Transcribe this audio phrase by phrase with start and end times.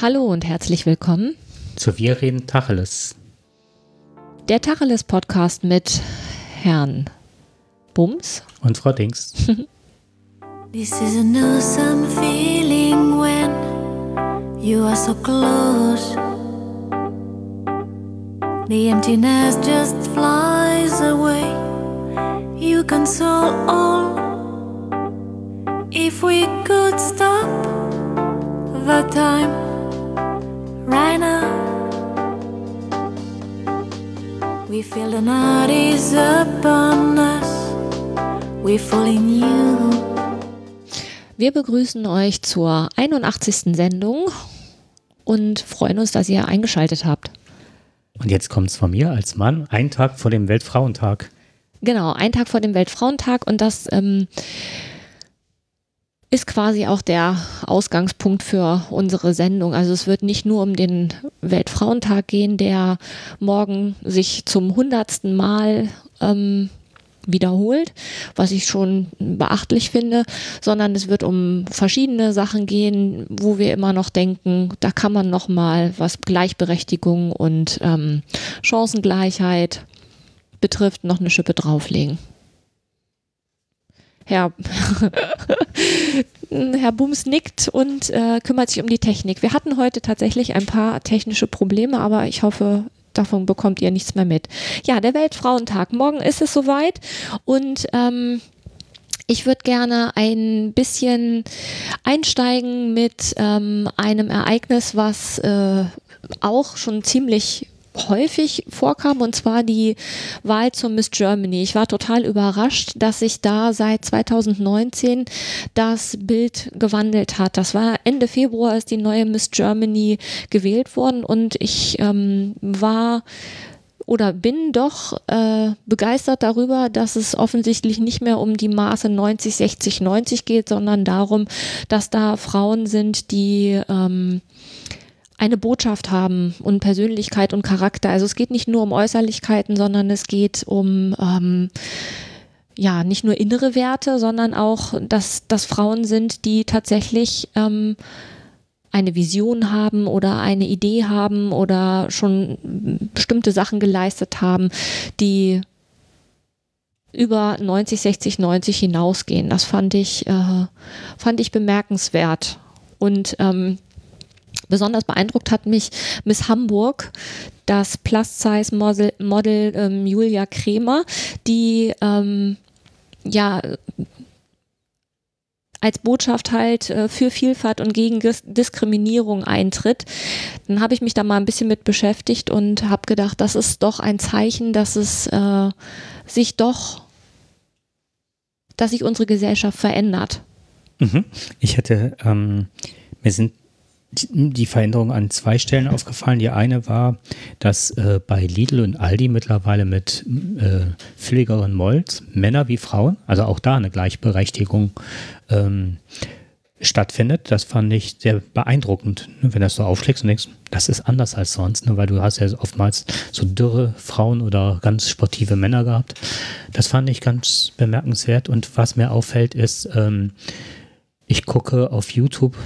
[0.00, 1.34] Hallo und herzlich willkommen
[1.74, 3.16] zu Wir reden Tacheles.
[4.48, 6.00] Der Tacheles Podcast mit
[6.62, 7.06] Herrn
[7.94, 9.32] Bums und Frau Dings.
[10.72, 13.50] This is an awesome feeling when
[14.62, 16.14] you are so close.
[18.68, 21.42] The emptiness just flies away.
[22.56, 24.16] You console all.
[25.90, 27.48] If we could stop
[28.86, 29.67] the time
[30.88, 31.88] right now.
[34.68, 37.72] We feel the night is upon us.
[38.62, 39.90] We fall in you.
[41.36, 43.76] Wir begrüßen euch zur 81.
[43.76, 44.30] Sendung
[45.24, 47.30] und freuen uns, dass ihr eingeschaltet habt.
[48.18, 51.30] Und jetzt kommt es von mir als Mann, ein Tag vor dem Weltfrauentag.
[51.80, 54.26] Genau, ein Tag vor dem Weltfrauentag und das ähm,
[56.30, 59.74] ist quasi auch der Ausgangspunkt für unsere Sendung.
[59.74, 61.08] Also es wird nicht nur um den
[61.40, 62.98] Weltfrauentag gehen, der
[63.40, 65.88] morgen sich zum hundertsten Mal
[66.20, 66.68] ähm,
[67.26, 67.92] wiederholt,
[68.36, 70.24] was ich schon beachtlich finde,
[70.60, 75.30] sondern es wird um verschiedene Sachen gehen, wo wir immer noch denken, da kann man
[75.30, 78.22] noch mal was Gleichberechtigung und ähm,
[78.62, 79.84] Chancengleichheit
[80.60, 82.18] betrifft, noch eine Schippe drauflegen.
[84.28, 84.52] Herr,
[86.50, 89.40] Herr Bums nickt und äh, kümmert sich um die Technik.
[89.40, 92.84] Wir hatten heute tatsächlich ein paar technische Probleme, aber ich hoffe,
[93.14, 94.46] davon bekommt ihr nichts mehr mit.
[94.86, 95.94] Ja, der Weltfrauentag.
[95.94, 97.00] Morgen ist es soweit
[97.46, 98.42] und ähm,
[99.26, 101.42] ich würde gerne ein bisschen
[102.04, 105.84] einsteigen mit ähm, einem Ereignis, was äh,
[106.40, 107.66] auch schon ziemlich
[108.08, 109.96] häufig vorkam, und zwar die
[110.42, 111.62] Wahl zur Miss Germany.
[111.62, 115.24] Ich war total überrascht, dass sich da seit 2019
[115.74, 117.56] das Bild gewandelt hat.
[117.56, 120.18] Das war Ende Februar ist die neue Miss Germany
[120.50, 123.22] gewählt worden und ich ähm, war
[124.08, 129.54] oder bin doch äh, begeistert darüber, dass es offensichtlich nicht mehr um die Maße 90,
[129.54, 131.46] 60, 90 geht, sondern darum,
[131.88, 134.40] dass da Frauen sind, die ähm,
[135.38, 138.10] eine Botschaft haben und Persönlichkeit und Charakter.
[138.10, 141.70] Also es geht nicht nur um Äußerlichkeiten, sondern es geht um ähm,
[142.76, 147.96] ja nicht nur innere Werte, sondern auch, dass das Frauen sind, die tatsächlich ähm,
[148.90, 152.58] eine Vision haben oder eine Idee haben oder schon
[153.14, 154.70] bestimmte Sachen geleistet haben,
[155.20, 155.60] die
[157.12, 159.48] über 90, 60, 90 hinausgehen.
[159.48, 160.66] Das fand ich, äh,
[161.16, 162.58] fand ich bemerkenswert.
[162.98, 163.78] Und ähm,
[164.68, 165.90] Besonders beeindruckt hat mich
[166.24, 167.12] Miss Hamburg,
[167.66, 171.04] das Plus-Size-Model Model, ähm, Julia Kremer,
[171.46, 172.56] die ähm,
[173.24, 173.60] ja
[175.80, 180.04] als Botschaft halt äh, für Vielfalt und gegen Diskriminierung eintritt.
[180.66, 183.82] Dann habe ich mich da mal ein bisschen mit beschäftigt und habe gedacht, das ist
[183.82, 185.70] doch ein Zeichen, dass es äh,
[186.26, 187.02] sich doch,
[188.76, 190.42] dass sich unsere Gesellschaft verändert.
[190.98, 191.24] Mhm.
[191.60, 192.66] Ich hätte, ähm,
[193.22, 193.52] mir sind
[194.10, 196.38] die Veränderung an zwei Stellen aufgefallen.
[196.38, 197.18] Die eine war,
[197.58, 200.24] dass äh, bei Lidl und Aldi mittlerweile mit
[200.58, 200.86] äh,
[201.16, 204.92] Pfleger und Molz Männer wie Frauen, also auch da eine Gleichberechtigung
[205.50, 205.98] ähm,
[206.80, 207.50] stattfindet.
[207.50, 211.34] Das fand ich sehr beeindruckend, ne, wenn das so aufschlägst und denkst, das ist anders
[211.34, 215.84] als sonst, ne, weil du hast ja oftmals so dürre Frauen oder ganz sportive Männer
[215.84, 216.14] gehabt.
[216.72, 220.32] Das fand ich ganz bemerkenswert und was mir auffällt ist, ähm,
[221.26, 222.56] ich gucke auf YouTube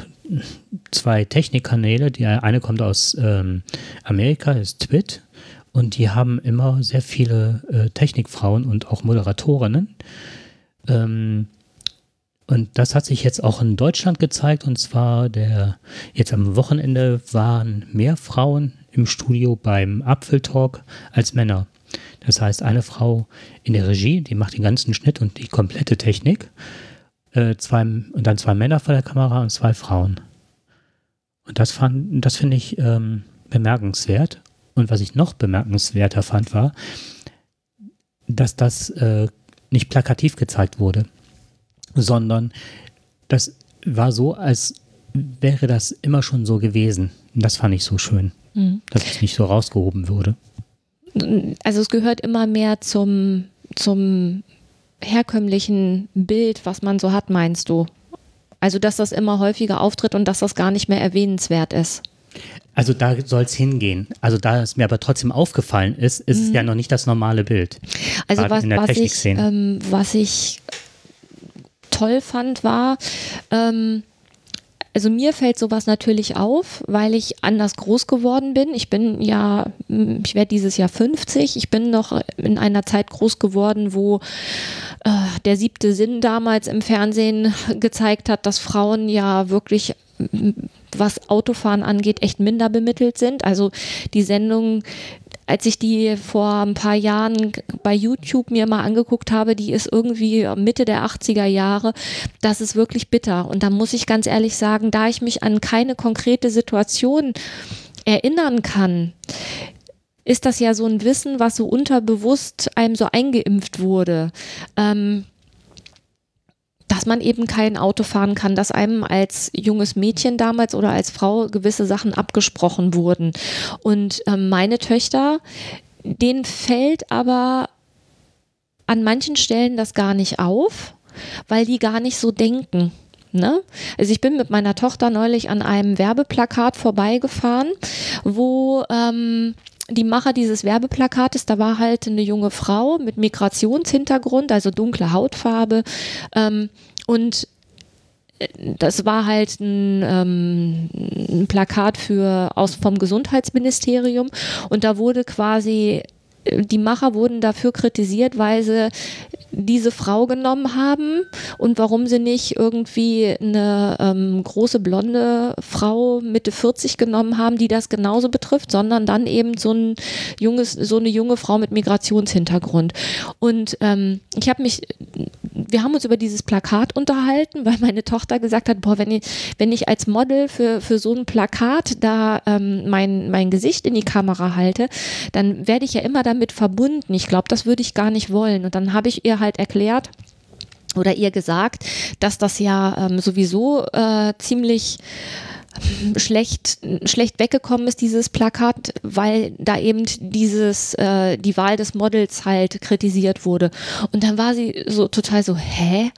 [0.90, 2.10] zwei Technikkanäle.
[2.10, 3.62] Die eine kommt aus ähm,
[4.04, 5.22] Amerika, ist Twit.
[5.72, 9.94] Und die haben immer sehr viele äh, Technikfrauen und auch Moderatorinnen.
[10.86, 11.48] Ähm,
[12.46, 14.64] und das hat sich jetzt auch in Deutschland gezeigt.
[14.66, 15.78] Und zwar der,
[16.12, 21.66] jetzt am Wochenende waren mehr Frauen im Studio beim Apfeltalk als Männer.
[22.20, 23.26] Das heißt, eine Frau
[23.62, 26.50] in der Regie, die macht den ganzen Schnitt und die komplette Technik
[27.32, 30.20] äh, zwei, und dann zwei Männer vor der Kamera und zwei Frauen.
[31.46, 34.40] Und das fand, das finde ich ähm, bemerkenswert.
[34.74, 36.72] Und was ich noch bemerkenswerter fand, war,
[38.26, 39.28] dass das äh,
[39.70, 41.04] nicht plakativ gezeigt wurde,
[41.94, 42.52] sondern
[43.28, 44.74] das war so, als
[45.12, 47.10] wäre das immer schon so gewesen.
[47.34, 48.82] Und das fand ich so schön, mhm.
[48.90, 50.36] dass es nicht so rausgehoben wurde.
[51.64, 53.44] Also es gehört immer mehr zum,
[53.74, 54.42] zum
[55.02, 57.86] herkömmlichen Bild, was man so hat, meinst du?
[58.60, 62.02] Also, dass das immer häufiger auftritt und dass das gar nicht mehr erwähnenswert ist.
[62.74, 64.06] Also da soll es hingehen.
[64.20, 66.46] Also da es mir aber trotzdem aufgefallen ist, ist mhm.
[66.46, 67.78] es ja noch nicht das normale Bild.
[68.28, 70.62] Also was, was, ich, ähm, was ich
[71.90, 72.96] toll fand, war,
[73.50, 74.02] ähm,
[74.94, 78.74] also mir fällt sowas natürlich auf, weil ich anders groß geworden bin.
[78.74, 81.56] Ich bin ja, ich werde dieses Jahr 50.
[81.56, 84.20] Ich bin noch in einer Zeit groß geworden, wo
[85.04, 85.10] äh,
[85.46, 89.94] der siebte Sinn damals im Fernsehen gezeigt hat, dass Frauen ja wirklich
[90.96, 93.44] was Autofahren angeht, echt minder bemittelt sind.
[93.44, 93.70] Also
[94.14, 94.82] die Sendung
[95.52, 97.52] als ich die vor ein paar Jahren
[97.82, 101.92] bei YouTube mir mal angeguckt habe, die ist irgendwie Mitte der 80er Jahre,
[102.40, 103.50] das ist wirklich bitter.
[103.50, 107.34] Und da muss ich ganz ehrlich sagen, da ich mich an keine konkrete Situation
[108.06, 109.12] erinnern kann,
[110.24, 114.32] ist das ja so ein Wissen, was so unterbewusst einem so eingeimpft wurde.
[114.78, 115.26] Ähm,
[116.92, 121.08] dass man eben kein Auto fahren kann, dass einem als junges Mädchen damals oder als
[121.08, 123.32] Frau gewisse Sachen abgesprochen wurden.
[123.82, 125.40] Und äh, meine Töchter,
[126.04, 127.70] denen fällt aber
[128.86, 130.92] an manchen Stellen das gar nicht auf,
[131.48, 132.92] weil die gar nicht so denken.
[133.32, 133.62] Ne?
[133.96, 137.72] Also ich bin mit meiner Tochter neulich an einem Werbeplakat vorbeigefahren,
[138.22, 139.54] wo ähm,
[139.90, 145.82] die Macher dieses Werbeplakates, da war halt eine junge Frau mit Migrationshintergrund, also dunkle Hautfarbe.
[146.34, 146.70] Ähm,
[147.06, 147.48] und
[148.38, 148.48] äh,
[148.78, 154.30] das war halt ein, ähm, ein Plakat für aus vom Gesundheitsministerium
[154.68, 156.02] und da wurde quasi
[156.50, 158.88] die Macher wurden dafür kritisiert, weil sie
[159.52, 161.22] diese Frau genommen haben
[161.58, 167.68] und warum sie nicht irgendwie eine ähm, große blonde Frau Mitte 40 genommen haben, die
[167.68, 169.94] das genauso betrifft, sondern dann eben so ein
[170.40, 172.94] junges, so eine junge Frau mit Migrationshintergrund.
[173.38, 174.80] Und ähm, ich habe mich,
[175.54, 179.22] wir haben uns über dieses Plakat unterhalten, weil meine Tochter gesagt hat, boah, wenn ich,
[179.58, 183.94] wenn ich als Model für, für so ein Plakat da ähm, mein, mein Gesicht in
[183.94, 184.88] die Kamera halte,
[185.30, 187.12] dann werde ich ja immer da damit verbunden.
[187.12, 188.64] Ich glaube, das würde ich gar nicht wollen.
[188.64, 190.10] Und dann habe ich ihr halt erklärt,
[190.94, 191.84] oder ihr gesagt,
[192.20, 194.98] dass das ja ähm, sowieso äh, ziemlich
[196.16, 202.44] schlecht, schlecht weggekommen ist, dieses Plakat, weil da eben dieses, äh, die Wahl des Models
[202.44, 203.70] halt kritisiert wurde.
[204.12, 206.10] Und dann war sie so total so, hä?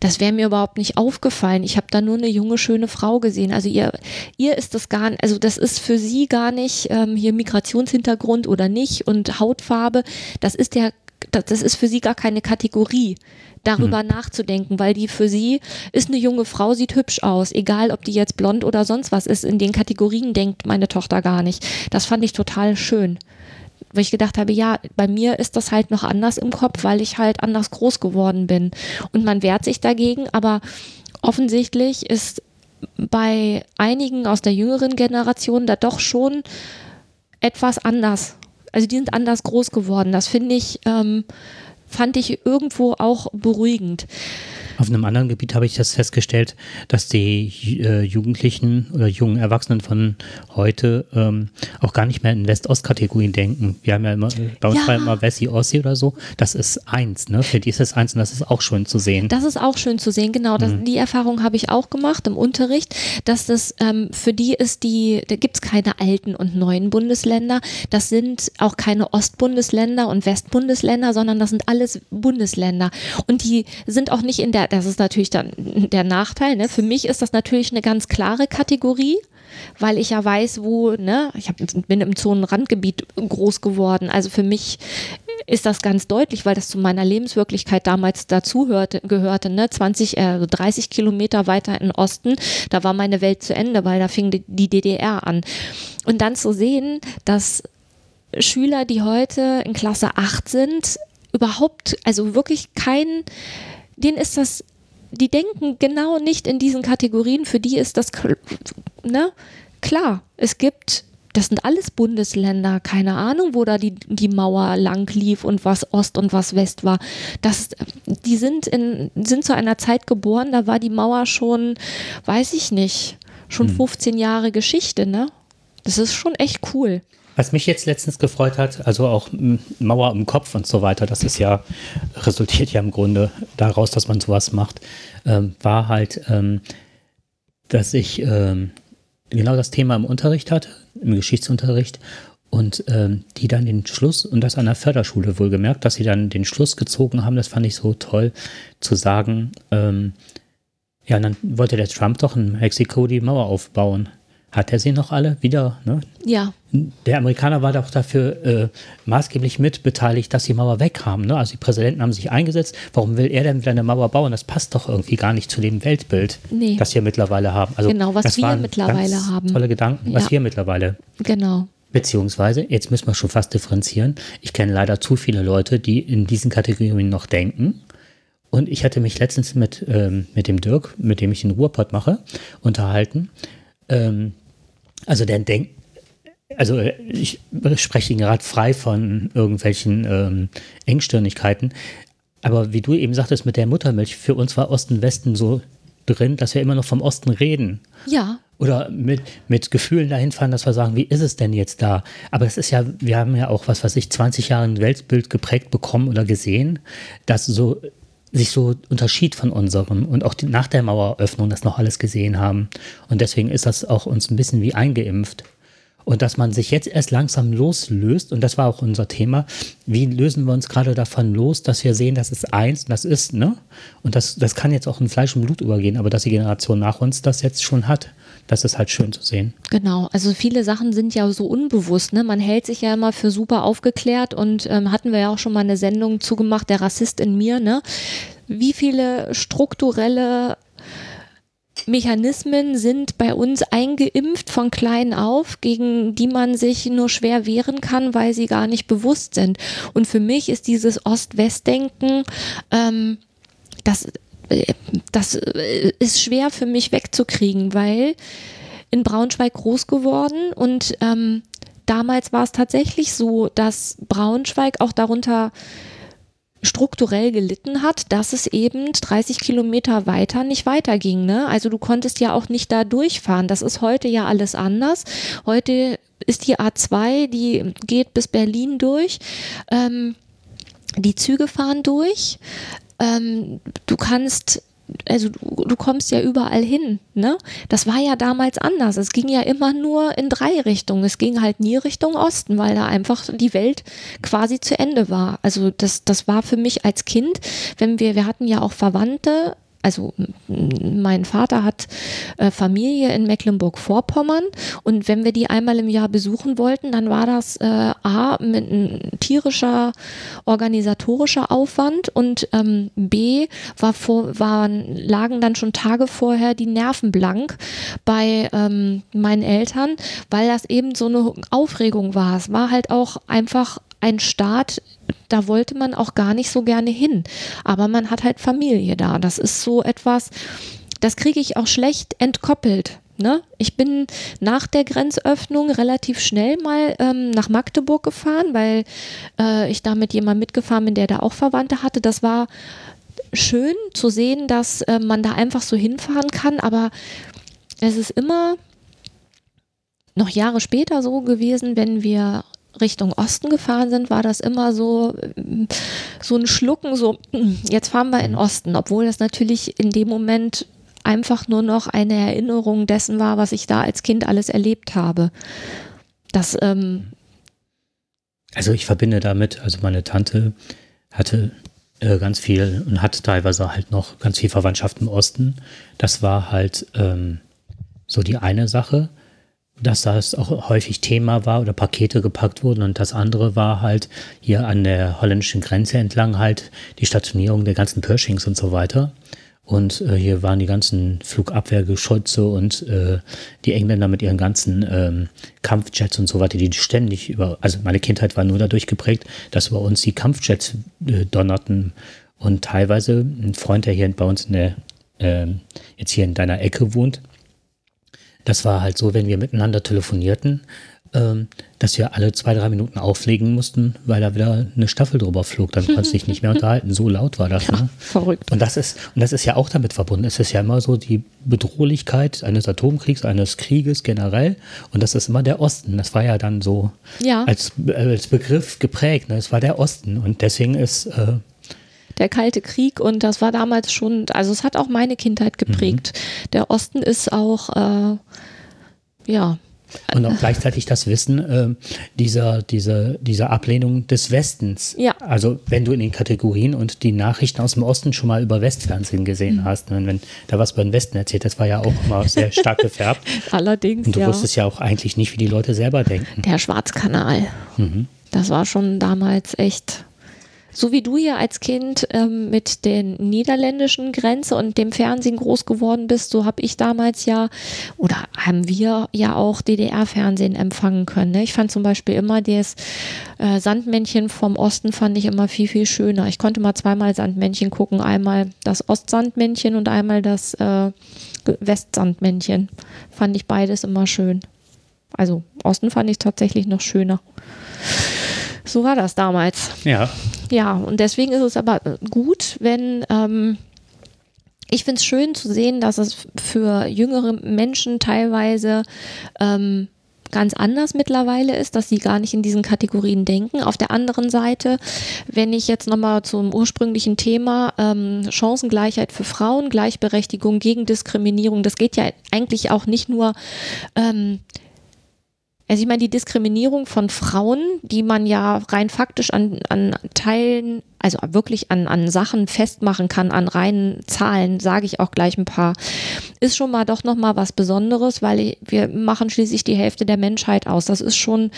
[0.00, 1.62] Das wäre mir überhaupt nicht aufgefallen.
[1.62, 3.52] Ich habe da nur eine junge, schöne Frau gesehen.
[3.52, 3.92] Also ihr,
[4.36, 8.46] ihr ist das gar nicht, also das ist für sie gar nicht ähm, hier Migrationshintergrund
[8.46, 10.04] oder nicht und Hautfarbe.
[10.40, 10.92] Das ist der,
[11.30, 13.16] das ist für sie gar keine Kategorie
[13.64, 14.06] darüber hm.
[14.06, 15.60] nachzudenken, weil die für sie
[15.92, 19.26] ist eine junge Frau, sieht hübsch aus, egal ob die jetzt blond oder sonst was
[19.26, 19.44] ist.
[19.44, 21.66] In den Kategorien denkt meine Tochter gar nicht.
[21.90, 23.18] Das fand ich total schön.
[23.92, 27.00] Weil ich gedacht habe, ja, bei mir ist das halt noch anders im Kopf, weil
[27.00, 28.70] ich halt anders groß geworden bin.
[29.12, 30.60] Und man wehrt sich dagegen, aber
[31.22, 32.42] offensichtlich ist
[32.96, 36.42] bei einigen aus der jüngeren Generation da doch schon
[37.40, 38.36] etwas anders.
[38.72, 40.12] Also die sind anders groß geworden.
[40.12, 41.24] Das finde ich ähm,
[41.90, 44.06] fand ich irgendwo auch beruhigend.
[44.80, 46.56] Auf einem anderen Gebiet habe ich das festgestellt,
[46.88, 50.16] dass die äh, Jugendlichen oder jungen Erwachsenen von
[50.56, 51.50] heute ähm,
[51.80, 53.76] auch gar nicht mehr in West-Ost-Kategorien denken.
[53.82, 54.88] Wir haben ja immer, bei uns ja.
[54.88, 56.14] war immer Wessi, Ossi oder so.
[56.38, 57.42] Das ist eins, ne?
[57.42, 59.28] Für die ist es eins und das ist auch schön zu sehen.
[59.28, 60.56] Das ist auch schön zu sehen, genau.
[60.56, 60.86] Das, mhm.
[60.86, 62.94] Die Erfahrung habe ich auch gemacht im Unterricht,
[63.26, 67.60] dass das ähm, für die ist die, da gibt es keine alten und neuen Bundesländer.
[67.90, 72.90] Das sind auch keine Ostbundesländer und Westbundesländer, sondern das sind alles Bundesländer.
[73.26, 76.56] Und die sind auch nicht in der das ist natürlich dann der Nachteil.
[76.56, 76.68] Ne?
[76.68, 79.16] Für mich ist das natürlich eine ganz klare Kategorie,
[79.78, 81.56] weil ich ja weiß, wo, ne, ich hab,
[81.88, 84.10] bin im Zonenrandgebiet groß geworden.
[84.10, 84.78] Also für mich
[85.46, 89.68] ist das ganz deutlich, weil das zu meiner Lebenswirklichkeit damals dazu hörte, gehörte, ne?
[89.68, 92.36] 20, äh, 30 Kilometer weiter in Osten,
[92.68, 95.40] da war meine Welt zu Ende, weil da fing die, die DDR an.
[96.04, 97.62] Und dann zu sehen, dass
[98.38, 100.98] Schüler, die heute in Klasse 8 sind,
[101.32, 103.24] überhaupt, also wirklich kein
[104.00, 104.64] denen ist das,
[105.10, 108.10] die denken genau nicht in diesen Kategorien, für die ist das
[109.04, 109.32] ne,
[109.80, 110.22] klar.
[110.36, 115.44] Es gibt, das sind alles Bundesländer, keine Ahnung, wo da die, die Mauer lang lief
[115.44, 116.98] und was Ost und was West war.
[117.42, 117.70] Das,
[118.06, 121.74] die sind, in, sind zu einer Zeit geboren, da war die Mauer schon,
[122.24, 123.18] weiß ich nicht,
[123.48, 124.18] schon 15 hm.
[124.18, 125.26] Jahre Geschichte, ne?
[125.82, 127.02] Das ist schon echt cool.
[127.40, 129.30] Was mich jetzt letztens gefreut hat, also auch
[129.78, 131.64] Mauer im Kopf und so weiter, das ist ja,
[132.16, 134.82] resultiert ja im Grunde daraus, dass man sowas macht,
[135.24, 136.60] ähm, war halt, ähm,
[137.68, 138.72] dass ich ähm,
[139.30, 140.68] genau das Thema im Unterricht hatte,
[141.00, 141.98] im Geschichtsunterricht
[142.50, 146.28] und ähm, die dann den Schluss, und das an der Förderschule wohlgemerkt, dass sie dann
[146.28, 148.32] den Schluss gezogen haben, das fand ich so toll,
[148.80, 150.12] zu sagen, ähm,
[151.06, 154.10] ja, dann wollte der Trump doch in Mexiko die Mauer aufbauen.
[154.52, 155.78] Hat er sie noch alle wieder?
[155.84, 156.00] Ne?
[156.24, 156.52] Ja.
[157.06, 158.68] Der Amerikaner war doch dafür äh,
[159.04, 161.26] maßgeblich mitbeteiligt, dass die Mauer wegkamen.
[161.26, 161.36] Ne?
[161.36, 162.76] Also die Präsidenten haben sich eingesetzt.
[162.92, 164.30] Warum will er denn wieder eine Mauer bauen?
[164.32, 166.76] Das passt doch irgendwie gar nicht zu dem Weltbild, Nee.
[166.78, 167.74] das wir mittlerweile haben.
[167.76, 169.48] Also Genau, was wir mittlerweile haben.
[169.48, 170.30] Tolle Gedanken, was Ja.
[170.32, 171.68] wir mittlerweile Genau.
[171.92, 174.14] Beziehungsweise, jetzt müssen wir schon fast differenzieren.
[174.40, 177.80] Ich kenne leider zu viele Leute, die in diesen Kategorien noch denken.
[178.50, 181.92] Und ich hatte mich letztens mit, ähm, mit dem Dirk, mit dem ich den Ruhrpott
[181.92, 182.18] mache,
[182.60, 183.28] unterhalten.
[183.88, 184.34] Ähm,
[185.10, 185.72] also der denkt,
[186.56, 187.40] also ich
[187.76, 190.48] spreche ihn gerade frei von irgendwelchen ähm,
[190.86, 191.74] Engstirnigkeiten.
[192.42, 195.62] Aber wie du eben sagtest mit der Muttermilch, für uns war Osten Westen so
[196.06, 200.52] drin, dass wir immer noch vom Osten reden Ja, oder mit, mit Gefühlen dahin fahren,
[200.52, 202.04] dass wir sagen, wie ist es denn jetzt da?
[202.30, 205.28] Aber es ist ja, wir haben ja auch, was weiß ich, 20 Jahre ein Weltbild
[205.28, 206.78] geprägt bekommen oder gesehen,
[207.26, 207.80] das so
[208.32, 212.38] sich so unterschied von unserem und auch die, nach der Maueröffnung das noch alles gesehen
[212.38, 212.68] haben.
[213.08, 215.44] Und deswegen ist das auch uns ein bisschen wie eingeimpft.
[216.04, 219.46] Und dass man sich jetzt erst langsam loslöst, und das war auch unser Thema,
[219.86, 223.32] wie lösen wir uns gerade davon los, dass wir sehen, das ist eins, das ist,
[223.32, 223.56] ne?
[224.02, 226.78] Und das, das kann jetzt auch in Fleisch und Blut übergehen, aber dass die Generation
[226.78, 228.12] nach uns das jetzt schon hat,
[228.46, 229.54] das ist halt schön zu sehen.
[229.70, 232.12] Genau, also viele Sachen sind ja so unbewusst.
[232.12, 232.24] Ne?
[232.24, 235.52] Man hält sich ja immer für super aufgeklärt und ähm, hatten wir ja auch schon
[235.52, 237.60] mal eine Sendung zugemacht, der Rassist in mir.
[237.60, 237.82] Ne?
[238.48, 240.56] Wie viele strukturelle
[241.86, 247.80] Mechanismen sind bei uns eingeimpft von klein auf, gegen die man sich nur schwer wehren
[247.80, 249.58] kann, weil sie gar nicht bewusst sind.
[249.94, 252.24] Und für mich ist dieses Ost-West-Denken,
[252.70, 253.18] ähm,
[253.84, 254.06] das,
[255.12, 258.14] das äh, ist schwer für mich wegzukriegen, weil
[258.90, 261.42] in Braunschweig groß geworden und ähm,
[261.86, 265.52] damals war es tatsächlich so, dass Braunschweig auch darunter
[266.62, 271.24] strukturell gelitten hat, dass es eben 30 Kilometer weiter nicht weiterging.
[271.24, 271.46] Ne?
[271.46, 273.48] Also du konntest ja auch nicht da durchfahren.
[273.48, 275.04] Das ist heute ja alles anders.
[275.46, 279.20] Heute ist die A2, die geht bis Berlin durch.
[279.70, 280.16] Ähm,
[280.96, 282.38] die Züge fahren durch.
[283.00, 284.62] Ähm, du kannst
[285.08, 287.38] also du, du kommst ja überall hin, ne?
[287.68, 288.96] Das war ja damals anders.
[288.96, 291.04] Es ging ja immer nur in drei Richtungen.
[291.04, 293.84] Es ging halt nie Richtung Osten, weil da einfach die Welt
[294.22, 295.38] quasi zu Ende war.
[295.42, 297.40] Also das, das war für mich als Kind,
[297.78, 300.12] wenn wir, wir hatten ja auch Verwandte, also
[300.48, 301.86] mein Vater hat
[302.36, 304.44] äh, Familie in Mecklenburg-Vorpommern
[304.82, 307.64] und wenn wir die einmal im Jahr besuchen wollten, dann war das äh,
[308.02, 309.92] A mit ein tierischer
[310.44, 317.10] organisatorischer Aufwand und ähm, B war vor, waren, lagen dann schon Tage vorher die Nerven
[317.10, 317.56] blank
[318.04, 319.96] bei ähm, meinen Eltern,
[320.28, 322.36] weil das eben so eine Aufregung war.
[322.36, 324.82] Es war halt auch einfach ein Staat,
[325.28, 327.24] da wollte man auch gar nicht so gerne hin.
[327.64, 329.18] Aber man hat halt Familie da.
[329.18, 330.30] Das ist so etwas,
[331.00, 332.98] das kriege ich auch schlecht entkoppelt.
[333.16, 333.42] Ne?
[333.58, 334.06] Ich bin
[334.40, 338.84] nach der Grenzöffnung relativ schnell mal ähm, nach Magdeburg gefahren, weil
[339.38, 342.00] äh, ich da mit jemandem mitgefahren bin, der da auch Verwandte hatte.
[342.00, 342.46] Das war
[343.34, 346.90] schön zu sehen, dass äh, man da einfach so hinfahren kann, aber
[347.80, 348.56] es ist immer
[350.14, 352.44] noch Jahre später so gewesen, wenn wir
[352.80, 355.66] Richtung Osten gefahren sind, war das immer so, ähm,
[356.22, 360.08] so ein Schlucken, so, "Hm, jetzt fahren wir in Osten, obwohl das natürlich in dem
[360.08, 360.66] Moment
[361.04, 365.30] einfach nur noch eine Erinnerung dessen war, was ich da als Kind alles erlebt habe.
[366.32, 367.12] Das, ähm,
[368.54, 370.52] Also ich verbinde damit, also meine Tante
[371.12, 371.52] hatte
[372.00, 375.56] äh, ganz viel und hat teilweise halt noch ganz viel Verwandtschaft im Osten.
[375.98, 377.40] Das war halt ähm,
[378.06, 379.08] so die eine Sache,
[379.82, 384.08] dass das auch häufig Thema war oder Pakete gepackt wurden und das andere war halt
[384.40, 389.12] hier an der holländischen Grenze entlang halt die Stationierung der ganzen Pershings und so weiter.
[389.70, 393.18] Und äh, hier waren die ganzen Flugabwehrgeschütze und äh,
[393.64, 395.28] die Engländer mit ihren ganzen ähm,
[395.62, 399.68] Kampfjets und so weiter, die ständig über, also meine Kindheit war nur dadurch geprägt, dass
[399.68, 400.74] über uns die Kampfjets
[401.06, 401.92] äh, donnerten.
[402.36, 404.74] Und teilweise ein Freund, der hier bei uns in der,
[405.20, 405.60] ähm,
[405.96, 407.20] jetzt hier in deiner Ecke wohnt,
[408.44, 410.62] das war halt so, wenn wir miteinander telefonierten,
[411.12, 411.48] ähm,
[411.80, 415.72] dass wir alle zwei, drei Minuten auflegen mussten, weil da wieder eine Staffel drüber flog.
[415.72, 416.94] Dann konntest du dich nicht mehr unterhalten.
[416.94, 417.68] So laut war das.
[417.68, 417.88] Ne?
[417.98, 418.52] verrückt.
[418.52, 420.24] Und das ist, und das ist ja auch damit verbunden.
[420.24, 424.54] Es ist ja immer so die Bedrohlichkeit eines Atomkriegs, eines Krieges generell.
[424.92, 425.96] Und das ist immer der Osten.
[425.96, 427.42] Das war ja dann so Ja.
[427.44, 429.28] als, äh, als Begriff geprägt.
[429.28, 429.36] Ne?
[429.36, 430.16] Es war der Osten.
[430.18, 431.34] Und deswegen ist, äh,
[432.20, 436.12] der Kalte Krieg und das war damals schon, also es hat auch meine Kindheit geprägt.
[436.52, 438.16] Der Osten ist auch, äh,
[439.26, 439.58] ja,
[440.14, 441.74] Und auch gleichzeitig das Wissen äh,
[442.16, 444.94] dieser, dieser, dieser Ablehnung des Westens.
[444.96, 445.16] Ja.
[445.18, 448.60] Also wenn du in den Kategorien und die Nachrichten aus dem Osten schon mal über
[448.60, 449.64] Westfernsehen gesehen Mhm.
[449.64, 452.52] hast, wenn, wenn da was über den Westen erzählt, das war ja auch immer sehr
[452.52, 453.26] stark gefärbt.
[453.50, 454.28] Allerdings, Und du ja.
[454.28, 456.42] wusstest ja auch eigentlich nicht, wie die Leute selber denken.
[456.42, 457.46] Der Schwarzkanal.
[458.30, 460.04] Das war schon damals echt.
[460.72, 465.66] So wie du hier als Kind ähm, mit der niederländischen Grenze und dem Fernsehen groß
[465.66, 467.48] geworden bist, so habe ich damals ja
[467.96, 471.32] oder haben wir ja auch DDR-Fernsehen empfangen können.
[471.32, 471.42] Ne?
[471.42, 472.76] Ich fand zum Beispiel immer das
[473.38, 476.26] äh, Sandmännchen vom Osten fand ich immer viel, viel schöner.
[476.28, 478.00] Ich konnte mal zweimal Sandmännchen gucken.
[478.00, 480.92] Einmal das Ostsandmännchen und einmal das äh,
[481.60, 482.68] Westsandmännchen.
[483.10, 484.40] Fand ich beides immer schön.
[485.16, 487.20] Also Osten fand ich tatsächlich noch schöner.
[488.64, 489.70] So war das damals.
[489.84, 490.08] Ja,
[490.50, 491.80] Ja, und deswegen ist es aber
[492.10, 493.58] gut, wenn ähm,
[494.70, 498.82] ich finde es schön zu sehen, dass es für jüngere Menschen teilweise
[499.40, 499.88] ähm,
[500.30, 503.62] ganz anders mittlerweile ist, dass sie gar nicht in diesen Kategorien denken.
[503.62, 504.78] Auf der anderen Seite,
[505.26, 511.76] wenn ich jetzt nochmal zum ursprünglichen Thema ähm, Chancengleichheit für Frauen, Gleichberechtigung gegen Diskriminierung, das
[511.76, 513.32] geht ja eigentlich auch nicht nur
[513.96, 514.40] ähm,
[515.70, 520.82] also ich meine, die Diskriminierung von Frauen, die man ja rein faktisch an, an Teilen,
[520.98, 525.44] also wirklich an, an Sachen festmachen kann, an reinen Zahlen, sage ich auch gleich ein
[525.44, 525.74] paar,
[526.40, 530.66] ist schon mal doch nochmal was Besonderes, weil wir machen schließlich die Hälfte der Menschheit
[530.66, 530.86] aus.
[530.86, 531.52] Das ist schon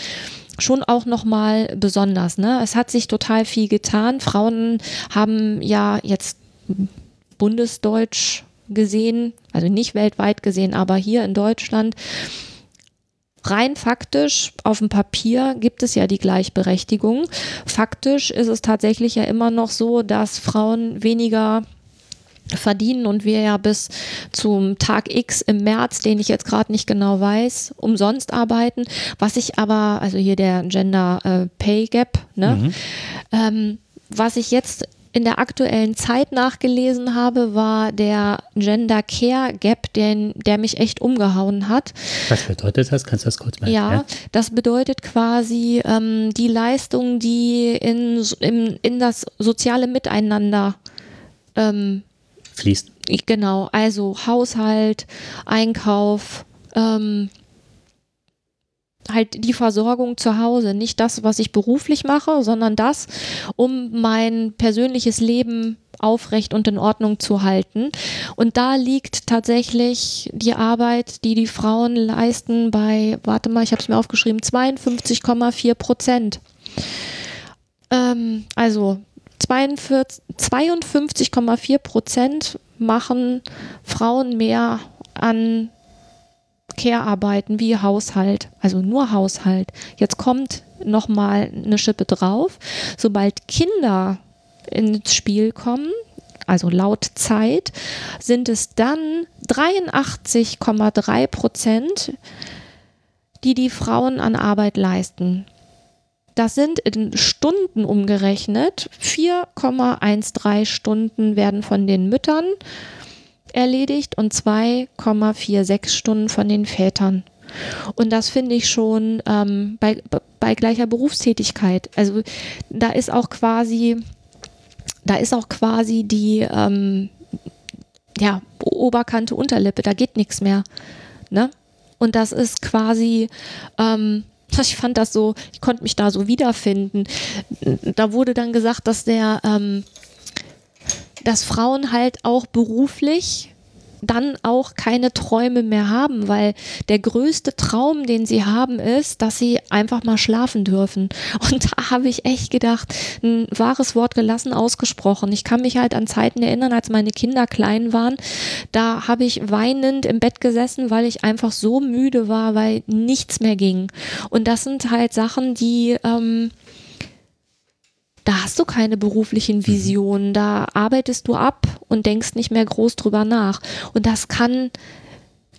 [0.59, 2.37] schon auch nochmal besonders.
[2.37, 2.59] Ne?
[2.61, 4.19] Es hat sich total viel getan.
[4.19, 4.77] Frauen
[5.09, 6.37] haben ja jetzt
[7.39, 11.95] bundesdeutsch gesehen, also nicht weltweit gesehen, aber hier in Deutschland
[13.43, 17.27] rein faktisch auf dem Papier gibt es ja die Gleichberechtigung.
[17.65, 21.63] Faktisch ist es tatsächlich ja immer noch so, dass Frauen weniger
[22.55, 23.89] verdienen und wir ja bis
[24.31, 28.83] zum Tag X im März, den ich jetzt gerade nicht genau weiß, umsonst arbeiten.
[29.17, 32.71] Was ich aber, also hier der Gender äh, Pay Gap, ne?
[33.31, 33.77] Ähm,
[34.09, 40.33] was ich jetzt in der aktuellen Zeit nachgelesen habe, war der Gender Care Gap, den,
[40.35, 41.93] der mich echt umgehauen hat.
[42.29, 43.03] was bedeutet das?
[43.05, 44.05] Kannst du das kurz mal Ja, erklären?
[44.31, 50.75] das bedeutet quasi ähm, die Leistung, die in, in, in das soziale Miteinander
[51.55, 52.01] ähm,
[52.55, 52.91] Fließt.
[53.27, 55.05] Genau, also Haushalt,
[55.45, 56.45] Einkauf,
[56.75, 57.29] ähm,
[59.11, 60.73] halt die Versorgung zu Hause.
[60.73, 63.07] Nicht das, was ich beruflich mache, sondern das,
[63.55, 67.89] um mein persönliches Leben aufrecht und in Ordnung zu halten.
[68.35, 73.81] Und da liegt tatsächlich die Arbeit, die die Frauen leisten, bei, warte mal, ich habe
[73.81, 76.39] es mir aufgeschrieben, 52,4 Prozent.
[77.89, 78.99] Ähm, also
[79.39, 83.41] 42 52,4 Prozent machen
[83.83, 84.79] Frauen mehr
[85.13, 85.69] an
[86.75, 89.69] Care-Arbeiten wie Haushalt, also nur Haushalt.
[89.97, 92.59] Jetzt kommt nochmal eine Schippe drauf.
[92.97, 94.17] Sobald Kinder
[94.69, 95.91] ins Spiel kommen,
[96.47, 97.71] also laut Zeit,
[98.19, 102.13] sind es dann 83,3 Prozent,
[103.43, 105.45] die die Frauen an Arbeit leisten.
[106.35, 108.89] Das sind in Stunden umgerechnet.
[109.01, 112.45] 4,13 Stunden werden von den Müttern
[113.53, 117.23] erledigt und 2,46 Stunden von den Vätern.
[117.95, 120.01] Und das finde ich schon ähm, bei,
[120.39, 121.89] bei gleicher Berufstätigkeit.
[121.95, 122.21] Also
[122.69, 123.97] da ist auch quasi,
[125.05, 127.09] da ist auch quasi die ähm,
[128.19, 130.63] ja, Oberkante, Unterlippe, da geht nichts mehr.
[131.29, 131.49] Ne?
[131.97, 133.29] Und das ist quasi,
[133.77, 134.23] ähm,
[134.61, 137.05] ich fand das so, ich konnte mich da so wiederfinden.
[137.95, 139.83] Da wurde dann gesagt, dass der, ähm,
[141.23, 143.53] dass Frauen halt auch beruflich
[144.05, 146.53] dann auch keine Träume mehr haben, weil
[146.89, 151.09] der größte Traum, den sie haben, ist, dass sie einfach mal schlafen dürfen.
[151.51, 155.31] Und da habe ich echt gedacht, ein wahres Wort gelassen ausgesprochen.
[155.31, 158.17] Ich kann mich halt an Zeiten erinnern, als meine Kinder klein waren.
[158.71, 163.39] Da habe ich weinend im Bett gesessen, weil ich einfach so müde war, weil nichts
[163.39, 163.87] mehr ging.
[164.29, 166.51] Und das sind halt Sachen, die ähm,
[168.23, 172.95] da hast du keine beruflichen Visionen, da arbeitest du ab und denkst nicht mehr groß
[172.95, 173.61] drüber nach.
[173.93, 174.71] Und das kann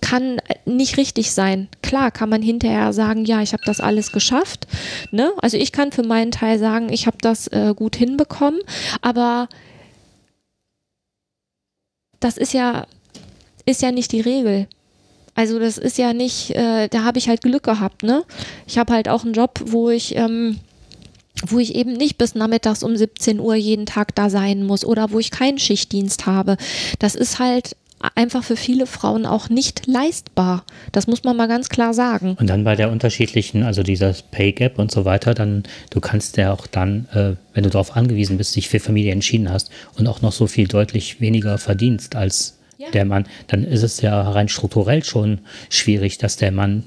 [0.00, 1.68] kann nicht richtig sein.
[1.83, 4.66] Klar kann man hinterher sagen, ja, ich habe das alles geschafft.
[5.12, 5.33] Ne?
[5.38, 8.61] Also ich kann für meinen Teil sagen, ich habe das äh, gut hinbekommen,
[9.00, 9.48] aber
[12.20, 12.87] das ist ja,
[13.64, 14.66] ist ja nicht die Regel.
[15.35, 18.03] Also das ist ja nicht, äh, da habe ich halt Glück gehabt.
[18.03, 18.24] Ne?
[18.66, 20.61] Ich habe halt auch einen Job, wo ich ähm,
[21.46, 25.10] wo ich eben nicht bis nachmittags um 17 Uhr jeden Tag da sein muss oder
[25.10, 26.56] wo ich keinen Schichtdienst habe.
[26.98, 27.76] Das ist halt
[28.14, 30.64] einfach für viele Frauen auch nicht leistbar.
[30.92, 32.36] Das muss man mal ganz klar sagen.
[32.38, 36.36] Und dann bei der unterschiedlichen, also dieser Pay Gap und so weiter, dann, du kannst
[36.36, 40.06] ja auch dann, äh, wenn du darauf angewiesen bist, dich für Familie entschieden hast und
[40.06, 42.90] auch noch so viel deutlich weniger verdienst als Ja.
[42.90, 45.38] der Mann, dann ist es ja rein strukturell schon
[45.70, 46.84] schwierig, dass der Mann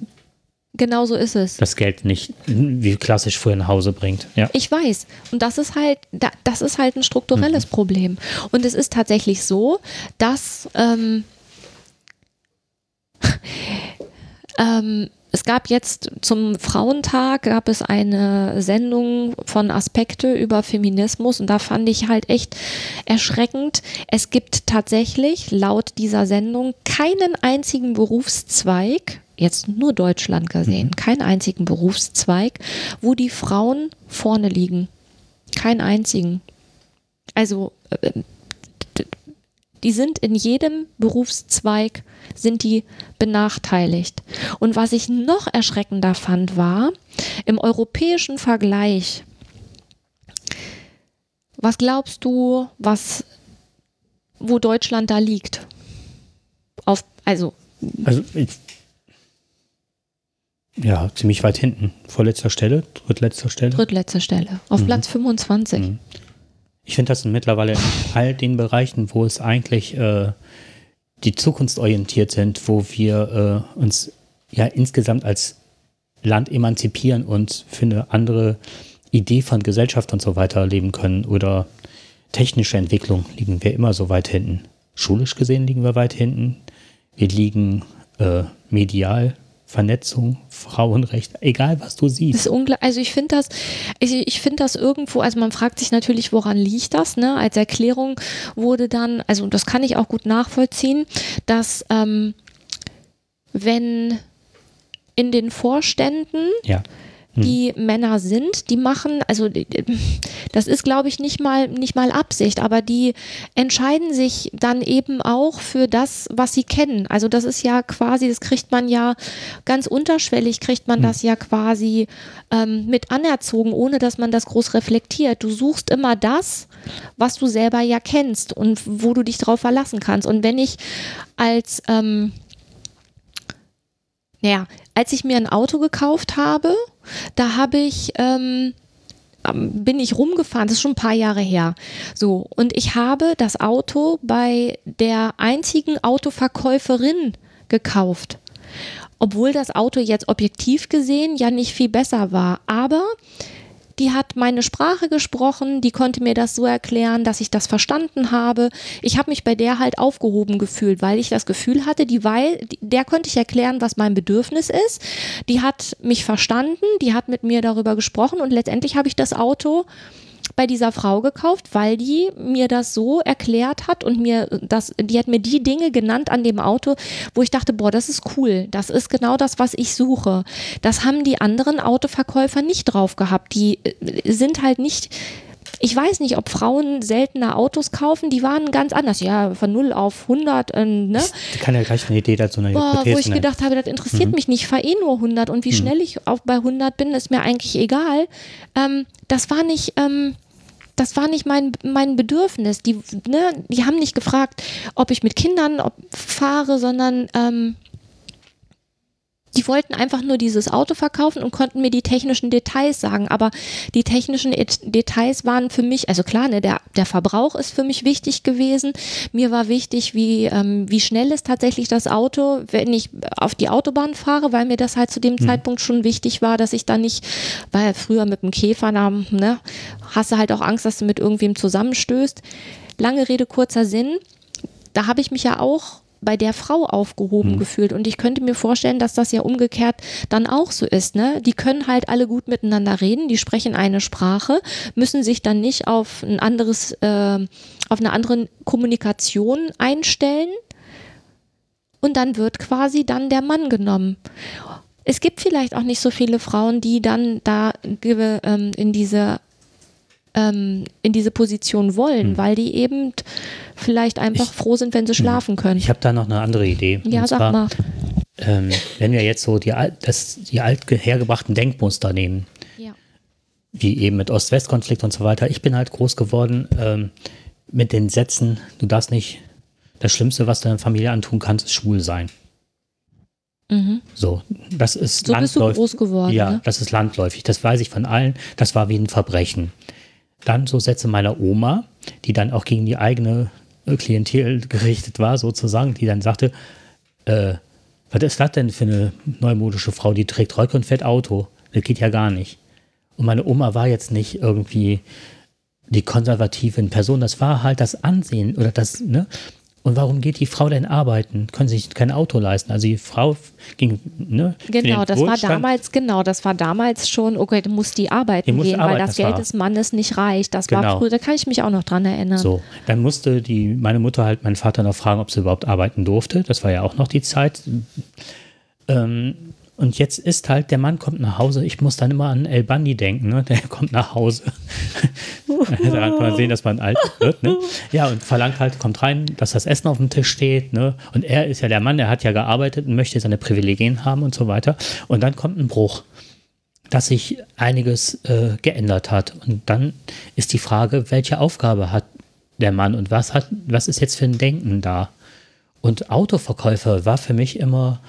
[0.74, 1.58] Genau so ist es.
[1.58, 4.28] das Geld nicht wie klassisch früher nach Hause bringt.
[4.36, 4.50] Ja.
[4.54, 5.08] Ich weiß.
[5.32, 8.18] Und das ist halt, da- das ist halt ein strukturelles Problem.
[8.52, 9.80] Und es ist tatsächlich so,
[10.20, 11.24] dass ähm,
[14.60, 21.48] ähm, es gab jetzt zum Frauentag gab es eine Sendung von Aspekte über Feminismus und
[21.50, 22.56] da fand ich halt echt
[23.06, 23.82] erschreckend.
[24.08, 31.66] Es gibt tatsächlich laut dieser Sendung keinen einzigen Berufszweig, jetzt nur Deutschland gesehen, keinen einzigen
[31.66, 32.60] Berufszweig,
[33.02, 34.88] wo die Frauen vorne liegen.
[35.56, 36.42] Keinen einzigen.
[37.34, 37.72] Also
[38.02, 38.12] äh,
[39.84, 42.04] die sind in jedem Berufszweig
[42.36, 42.84] sind die
[43.20, 44.24] benachteiligt.
[44.60, 46.92] Und was ich noch erschreckender fand, war
[47.46, 49.24] im europäischen Vergleich.
[51.58, 53.24] Was glaubst du, was
[54.40, 55.66] wo Deutschland da liegt?
[56.86, 57.54] Auf also
[58.06, 58.50] Also ich,
[60.82, 61.94] ja, ziemlich weit hinten.
[62.08, 63.72] Vorletzter Stelle, drittletzter Stelle.
[63.72, 65.80] drittletzte Stelle, auf Platz 25.
[65.80, 66.00] Mhm.
[66.84, 67.80] Ich finde das mittlerweile in
[68.14, 70.32] all den Bereichen, wo es eigentlich äh,
[71.24, 74.14] die zukunftsorientiert sind, wo wir äh, uns
[74.52, 75.58] ja insgesamt als
[76.24, 78.58] Land emanzipieren und für eine andere
[79.12, 81.68] Idee von Gesellschaft und so weiter leben können oder
[82.32, 84.64] technische Entwicklung liegen wir immer so weit hinten.
[84.96, 86.58] Schulisch gesehen liegen wir weit hinten.
[87.16, 87.84] Wir liegen
[88.20, 89.36] äh, medial,
[89.70, 92.50] Vernetzung, Frauenrecht, egal was du siehst.
[92.80, 93.50] Also ich finde das,
[94.00, 97.36] ich, ich finde das irgendwo, also man fragt sich natürlich, woran liegt das, ne?
[97.36, 98.18] Als Erklärung
[98.56, 101.06] wurde dann, also das kann ich auch gut nachvollziehen,
[101.48, 102.34] dass ähm,
[103.52, 104.18] wenn
[105.16, 106.82] in den Vorständen Ja.
[107.44, 109.50] Die Männer sind, die machen, also
[110.52, 113.14] das ist, glaube ich, nicht mal, nicht mal Absicht, aber die
[113.56, 117.08] entscheiden sich dann eben auch für das, was sie kennen.
[117.08, 119.16] Also das ist ja quasi, das kriegt man ja
[119.66, 122.08] ganz unterschwellig, kriegt man das ja quasi
[122.52, 125.44] ähm, mit anerzogen, ohne dass man das groß reflektiert.
[125.44, 126.68] Du suchst immer das,
[127.18, 130.28] was du selber ja kennst und wo du dich drauf verlassen kannst.
[130.28, 130.78] Und wenn ich
[131.36, 132.32] als ähm,
[134.42, 136.76] naja, als ich mir ein Auto gekauft habe,
[137.36, 138.74] da habe ich, ähm,
[139.54, 141.76] bin ich rumgefahren, das ist schon ein paar Jahre her.
[142.14, 147.34] So, und ich habe das Auto bei der einzigen Autoverkäuferin
[147.70, 148.40] gekauft.
[149.20, 152.60] Obwohl das Auto jetzt objektiv gesehen ja nicht viel besser war.
[152.68, 153.04] Aber
[154.00, 158.32] die hat meine Sprache gesprochen, die konnte mir das so erklären, dass ich das verstanden
[158.32, 158.70] habe.
[159.02, 162.60] Ich habe mich bei der halt aufgehoben gefühlt, weil ich das Gefühl hatte, die weil
[162.82, 165.02] der konnte ich erklären, was mein Bedürfnis ist.
[165.50, 169.34] Die hat mich verstanden, die hat mit mir darüber gesprochen und letztendlich habe ich das
[169.34, 169.86] Auto
[170.58, 175.18] bei dieser Frau gekauft, weil die mir das so erklärt hat und mir das, die
[175.20, 176.96] hat mir die Dinge genannt an dem Auto,
[177.36, 180.44] wo ich dachte, boah, das ist cool, das ist genau das, was ich suche.
[180.82, 183.54] Das haben die anderen Autoverkäufer nicht drauf gehabt.
[183.54, 185.16] Die äh, sind halt nicht,
[185.80, 189.20] ich weiß nicht, ob Frauen seltener Autos kaufen, die waren ganz anders.
[189.20, 191.22] Ja, von 0 auf 100, äh, ne?
[191.54, 193.42] Ich kann ja gleich eine Idee dazu, eine Boah, Hypothese wo ich nennen.
[193.42, 196.26] gedacht habe, das interessiert mich nicht, ich fahre eh nur 100 und wie schnell ich
[196.26, 198.28] auch bei 100 bin, ist mir eigentlich egal.
[198.76, 200.36] Ähm, das war nicht, ähm,
[200.98, 202.80] das war nicht mein, mein Bedürfnis.
[202.80, 204.62] Die, ne, die haben nicht gefragt,
[204.96, 205.82] ob ich mit Kindern
[206.12, 207.76] fahre, sondern ähm,
[209.58, 213.28] die wollten einfach nur dieses Auto verkaufen und konnten mir die technischen Details sagen.
[213.28, 213.52] Aber
[213.96, 217.84] die technischen Et- Details waren für mich, also klar, ne, der, der Verbrauch ist für
[217.84, 218.94] mich wichtig gewesen.
[219.32, 223.70] Mir war wichtig, wie, ähm, wie schnell ist tatsächlich das Auto, wenn ich auf die
[223.70, 226.98] Autobahn fahre, weil mir das halt zu dem Zeitpunkt schon wichtig war, dass ich da
[226.98, 227.26] nicht,
[227.72, 229.60] weil früher mit dem Käfer, da, ne,
[230.14, 232.42] hast du halt auch Angst, dass du mit irgendwem zusammenstößt.
[233.00, 234.18] Lange Rede, kurzer Sinn.
[234.94, 237.94] Da habe ich mich ja auch bei der Frau aufgehoben gefühlt.
[237.94, 239.96] Und ich könnte mir vorstellen, dass das ja umgekehrt
[240.30, 241.16] dann auch so ist.
[241.16, 241.42] Ne?
[241.42, 244.62] Die können halt alle gut miteinander reden, die sprechen eine Sprache,
[244.96, 247.40] müssen sich dann nicht auf ein anderes, äh,
[247.90, 250.50] auf eine andere Kommunikation einstellen.
[252.00, 254.18] Und dann wird quasi dann der Mann genommen.
[255.04, 259.40] Es gibt vielleicht auch nicht so viele Frauen, die dann da ähm, in diese
[260.38, 263.12] ähm, in diese Position wollen, weil die eben
[263.76, 265.78] vielleicht einfach Ich- froh sind, wenn sie schlafen können.
[265.80, 267.02] Ich habe da noch eine andere Idee.
[267.06, 267.68] Ja, Und sag zwar, mal.
[268.38, 268.70] Ähm,
[269.00, 269.74] wenn wir jetzt so die,
[270.04, 272.46] das, die althergebrachten Denkmuster nehmen,
[272.78, 272.94] Ja.
[273.72, 275.50] wie eben mit Ost-West-Konflikt und so weiter.
[275.50, 277.10] Ich bin halt groß geworden ähm,
[277.72, 279.40] mit den Sätzen, du darfst nicht,
[280.00, 282.30] das Schlimmste, was du deiner Familie antun kannst, ist schwul sein.
[283.70, 284.02] Mhm.
[284.14, 285.78] So, das ist So bist du landläufig.
[285.78, 286.34] groß geworden.
[286.34, 286.62] Ja, Ne?
[286.64, 287.44] das ist landläufig.
[287.44, 288.36] Das weiß ich von allen.
[288.56, 289.72] Das war wie ein Verbrechen.
[290.46, 291.86] Dann so Sätze meiner Oma,
[292.26, 293.52] die dann auch gegen die eigene
[293.86, 296.52] äh, Klientel gerichtet war, sozusagen, die dann sagte,
[297.26, 297.56] äh,
[298.12, 301.48] was ist das denn für eine neumodische Frau, die trägt Rock und fährt Auto?
[301.74, 302.58] Das geht ja gar nicht.
[303.18, 305.02] Und meine Oma war jetzt nicht irgendwie
[305.90, 309.26] die konservative Person, das war halt das Ansehen oder das, ne?
[309.88, 311.48] Und warum geht die Frau denn arbeiten?
[311.54, 312.74] Können sich kein Auto leisten?
[312.74, 313.38] Also die Frau
[313.78, 314.54] ging, ne?
[314.70, 318.52] Genau, das war Wohlstand- damals, genau, das war damals schon, okay, du musst die arbeiten
[318.58, 320.54] Die gehen, weil arbeiten, das das Geld war- des Mannes nicht reicht.
[320.54, 320.98] Das war Genau.
[321.00, 322.38] früher, da kann ich mich auch noch dran erinnern.
[322.38, 326.04] So, dann musste die, meine Mutter halt meinen Vater noch fragen, ob sie überhaupt arbeiten
[326.04, 326.44] durfte.
[326.44, 327.62] Das war ja auch noch die Zeit.
[328.90, 329.36] Ähm,
[329.78, 331.64] und jetzt ist halt, der Mann kommt nach Hause.
[331.64, 333.44] Ich muss dann immer an El Bandi denken, ne?
[333.44, 334.44] Der kommt nach Hause.
[335.48, 337.58] Daran kann man sehen, dass man alt wird, ne?
[337.92, 340.96] Ja, und verlangt halt, kommt rein, dass das Essen auf dem Tisch steht, ne?
[341.14, 344.24] Und er ist ja der Mann, der hat ja gearbeitet und möchte seine Privilegien haben
[344.24, 344.76] und so weiter.
[345.08, 346.04] Und dann kommt ein Bruch
[346.90, 349.34] dass sich einiges äh, geändert hat.
[349.46, 349.92] Und dann
[350.38, 352.06] ist die Frage, welche Aufgabe hat
[352.60, 355.10] der Mann und was hat, was ist jetzt für ein Denken da?
[355.82, 358.00] Und Autoverkäufer war für mich immer,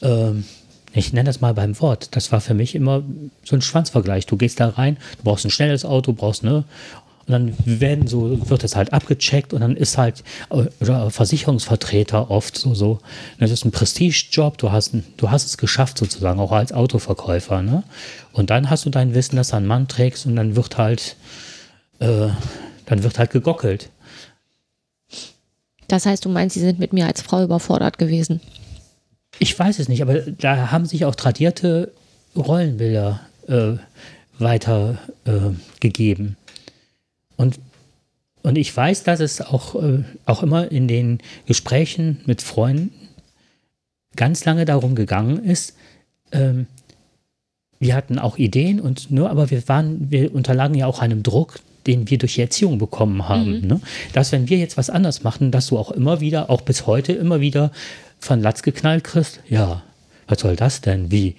[0.00, 0.44] ähm,
[0.94, 3.02] ich nenne das mal beim Wort, das war für mich immer
[3.44, 4.26] so ein Schwanzvergleich.
[4.26, 6.64] Du gehst da rein, du brauchst ein schnelles Auto, brauchst ne,
[7.26, 12.30] und dann werden so, wird es halt abgecheckt und dann ist halt, äh, oder Versicherungsvertreter
[12.30, 12.98] oft so, so,
[13.38, 17.84] das ist ein Prestigejob, du hast, du hast es geschafft sozusagen, auch als Autoverkäufer, ne?
[18.32, 21.16] Und dann hast du dein Wissen, dass du einen Mann trägst und dann wird halt,
[22.00, 22.28] äh,
[22.86, 23.90] dann wird halt gegockelt.
[25.86, 28.40] Das heißt, du meinst, sie sind mit mir als Frau überfordert gewesen.
[29.38, 31.92] Ich weiß es nicht, aber da haben sich auch tradierte
[32.36, 33.74] Rollenbilder äh,
[34.38, 35.50] weiter äh.
[37.36, 37.58] Und,
[38.42, 42.92] und ich weiß, dass es auch, äh, auch immer in den Gesprächen mit Freunden
[44.16, 45.76] ganz lange darum gegangen ist,
[46.32, 46.66] ähm,
[47.78, 51.58] wir hatten auch Ideen und nur, aber wir waren, wir unterlagen ja auch einem Druck,
[51.88, 53.66] den wir durch die Erziehung bekommen haben.
[53.66, 53.80] Ne?
[54.12, 57.12] Dass wenn wir jetzt was anders machen, dass du auch immer wieder, auch bis heute
[57.12, 57.72] immer wieder
[58.22, 59.82] von Latz geknallt kriegst, ja,
[60.28, 61.10] was soll das denn?
[61.10, 61.36] Wie?